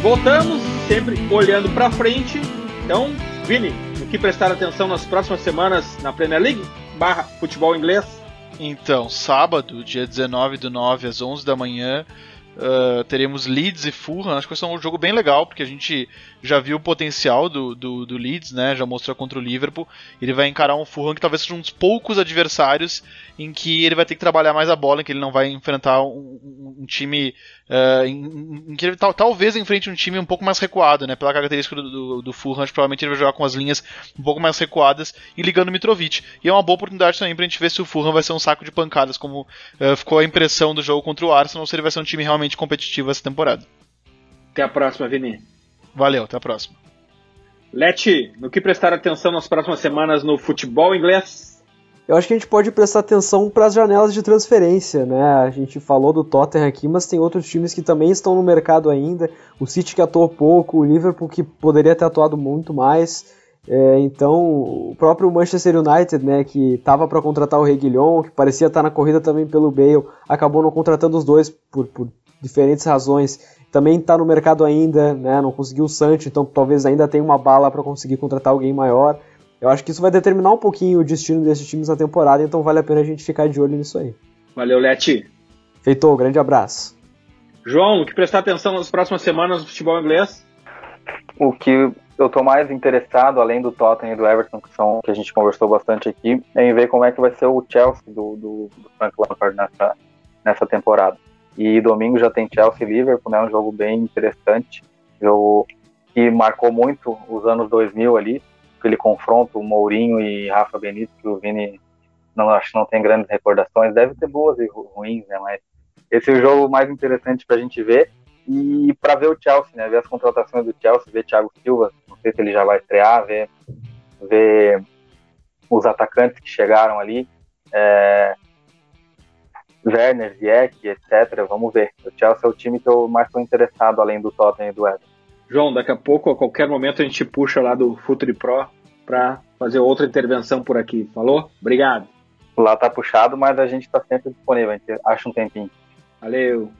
[0.01, 2.41] Voltamos, sempre olhando para frente.
[2.85, 3.14] Então,
[3.47, 6.62] Vini, o que prestar atenção nas próximas semanas na Premier League?
[6.99, 8.22] Barra futebol inglês?
[8.59, 12.05] Então, sábado, dia 19 do 9 às 11 da manhã,
[12.55, 14.37] Uh, teremos Leeds e Fulham.
[14.37, 16.07] Acho que vai ser um jogo bem legal, porque a gente
[16.43, 18.77] já viu o potencial do, do, do, Leeds, né?
[18.77, 19.89] Já mostrou contra o Liverpool.
[20.21, 23.03] Ele vai encarar um Fulham que talvez seja um dos poucos adversários
[23.39, 25.49] em que ele vai ter que trabalhar mais a bola, em que ele não vai
[25.49, 27.35] enfrentar um, um, time.
[27.71, 31.17] Uh, em, em, que ele tal, talvez enfrente um time um pouco mais recuado, né?
[31.17, 33.83] Pela característica do, do, do Fulham, provavelmente ele vai jogar com as linhas
[34.19, 36.23] um pouco mais recuadas e ligando o Mitrovic.
[36.45, 38.39] E é uma boa oportunidade também pra gente ver se o Fulham vai ser um
[38.39, 39.47] saco de pancadas, como
[39.81, 42.23] uh, ficou a impressão do jogo contra o Arsenal, se ele vai ser um time
[42.23, 43.64] realmente competitivo essa temporada.
[44.51, 45.40] Até a próxima, Vini.
[45.95, 46.76] Valeu, até a próxima.
[47.72, 51.62] Leti, no que prestar atenção nas próximas semanas no futebol inglês?
[52.07, 55.22] Eu acho que a gente pode prestar atenção para as janelas de transferência, né?
[55.22, 58.90] A gente falou do Tottenham aqui, mas tem outros times que também estão no mercado
[58.90, 59.30] ainda.
[59.59, 63.32] O City que atuou pouco, o Liverpool que poderia ter atuado muito mais.
[63.66, 64.34] É, então,
[64.90, 68.90] o próprio Manchester United, né, que estava para contratar o Reguilhon, que parecia estar na
[68.90, 72.09] corrida também pelo Bale, acabou não contratando os dois por, por
[72.43, 73.38] diferentes razões.
[73.70, 77.38] Também está no mercado ainda, né, não conseguiu o Sancho, então talvez ainda tenha uma
[77.38, 79.18] bala para conseguir contratar alguém maior.
[79.61, 82.62] Eu acho que isso vai determinar um pouquinho o destino desses times na temporada, então
[82.62, 84.14] vale a pena a gente ficar de olho nisso aí.
[84.55, 85.30] Valeu, Leti.
[85.82, 86.99] Feitou, grande abraço.
[87.64, 90.45] João, o que prestar atenção nas próximas semanas no futebol inglês?
[91.38, 95.11] O que eu tô mais interessado, além do Tottenham e do Everton, que são que
[95.11, 98.03] a gente conversou bastante aqui, é em ver como é que vai ser o Chelsea
[98.07, 99.97] do, do, do Frank Lampard nessa,
[100.45, 101.16] nessa temporada.
[101.57, 104.83] E domingo já tem Chelsea e Liverpool, né, um jogo bem interessante,
[105.21, 105.67] jogo
[106.15, 108.43] que marcou muito os anos 2000 ali,
[108.79, 111.81] aquele confronto, o Mourinho e Rafa Benítez, que o Vini
[112.35, 115.39] não acho que não tem grandes recordações, deve ter boas e ruins, né?
[115.39, 115.61] Mas
[116.11, 118.11] esse é o jogo mais interessante para a gente ver.
[118.49, 119.89] E para ver o Chelsea, né?
[119.89, 123.25] Ver as contratações do Chelsea, ver Thiago Silva, não sei se ele já vai estrear,
[123.25, 123.49] ver,
[124.29, 124.83] ver
[125.71, 127.29] os atacantes que chegaram ali,
[127.73, 128.35] é,
[129.85, 131.47] Werner, Ziyech, etc.
[131.49, 131.91] Vamos ver.
[132.05, 134.87] O Chelsea é o time que eu mais estou interessado, além do Tottenham e do
[134.87, 135.07] Everton.
[135.51, 138.66] João, daqui a pouco, a qualquer momento, a gente puxa lá do Futuri Pro
[139.05, 141.11] para fazer outra intervenção por aqui.
[141.14, 141.51] Falou?
[141.61, 142.07] Obrigado.
[142.57, 145.70] Lá tá puxado, mas a gente está sempre disponível, a gente acha um tempinho.
[146.20, 146.70] Valeu.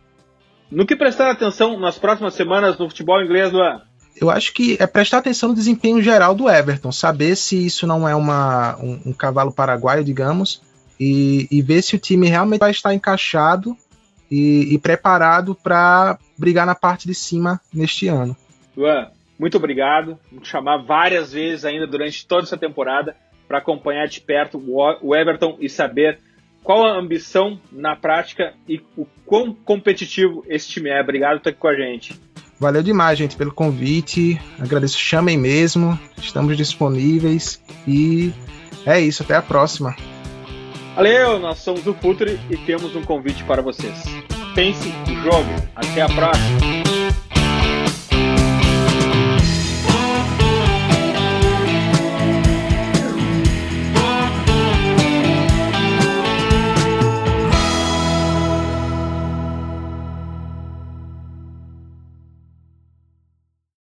[0.71, 3.83] No que prestar atenção nas próximas semanas no futebol inglês, Luan?
[4.19, 8.09] Eu acho que é prestar atenção no desempenho geral do Everton, saber se isso não
[8.09, 10.63] é uma, um, um cavalo paraguaio, digamos,
[11.05, 13.77] e, e, ver se o time realmente vai estar encaixado
[14.31, 18.37] e, e preparado para brigar na parte de cima neste ano.
[18.77, 20.17] Luan, muito obrigado.
[20.31, 23.17] Vou te chamar várias vezes ainda durante toda essa temporada
[23.49, 26.21] para acompanhar de perto o Everton e saber
[26.63, 31.01] qual a ambição na prática e o quão competitivo esse time é.
[31.01, 32.15] Obrigado por estar aqui com a gente.
[32.61, 34.41] Valeu demais, gente, pelo convite.
[34.57, 35.99] Agradeço, chamem mesmo.
[36.17, 38.33] Estamos disponíveis e
[38.87, 39.25] é isso.
[39.25, 39.97] Até a próxima.
[40.95, 44.05] Valeu, nós somos o Futre e temos um convite para vocês.
[44.55, 45.49] Pense o jogo.
[45.75, 46.82] Até a próxima.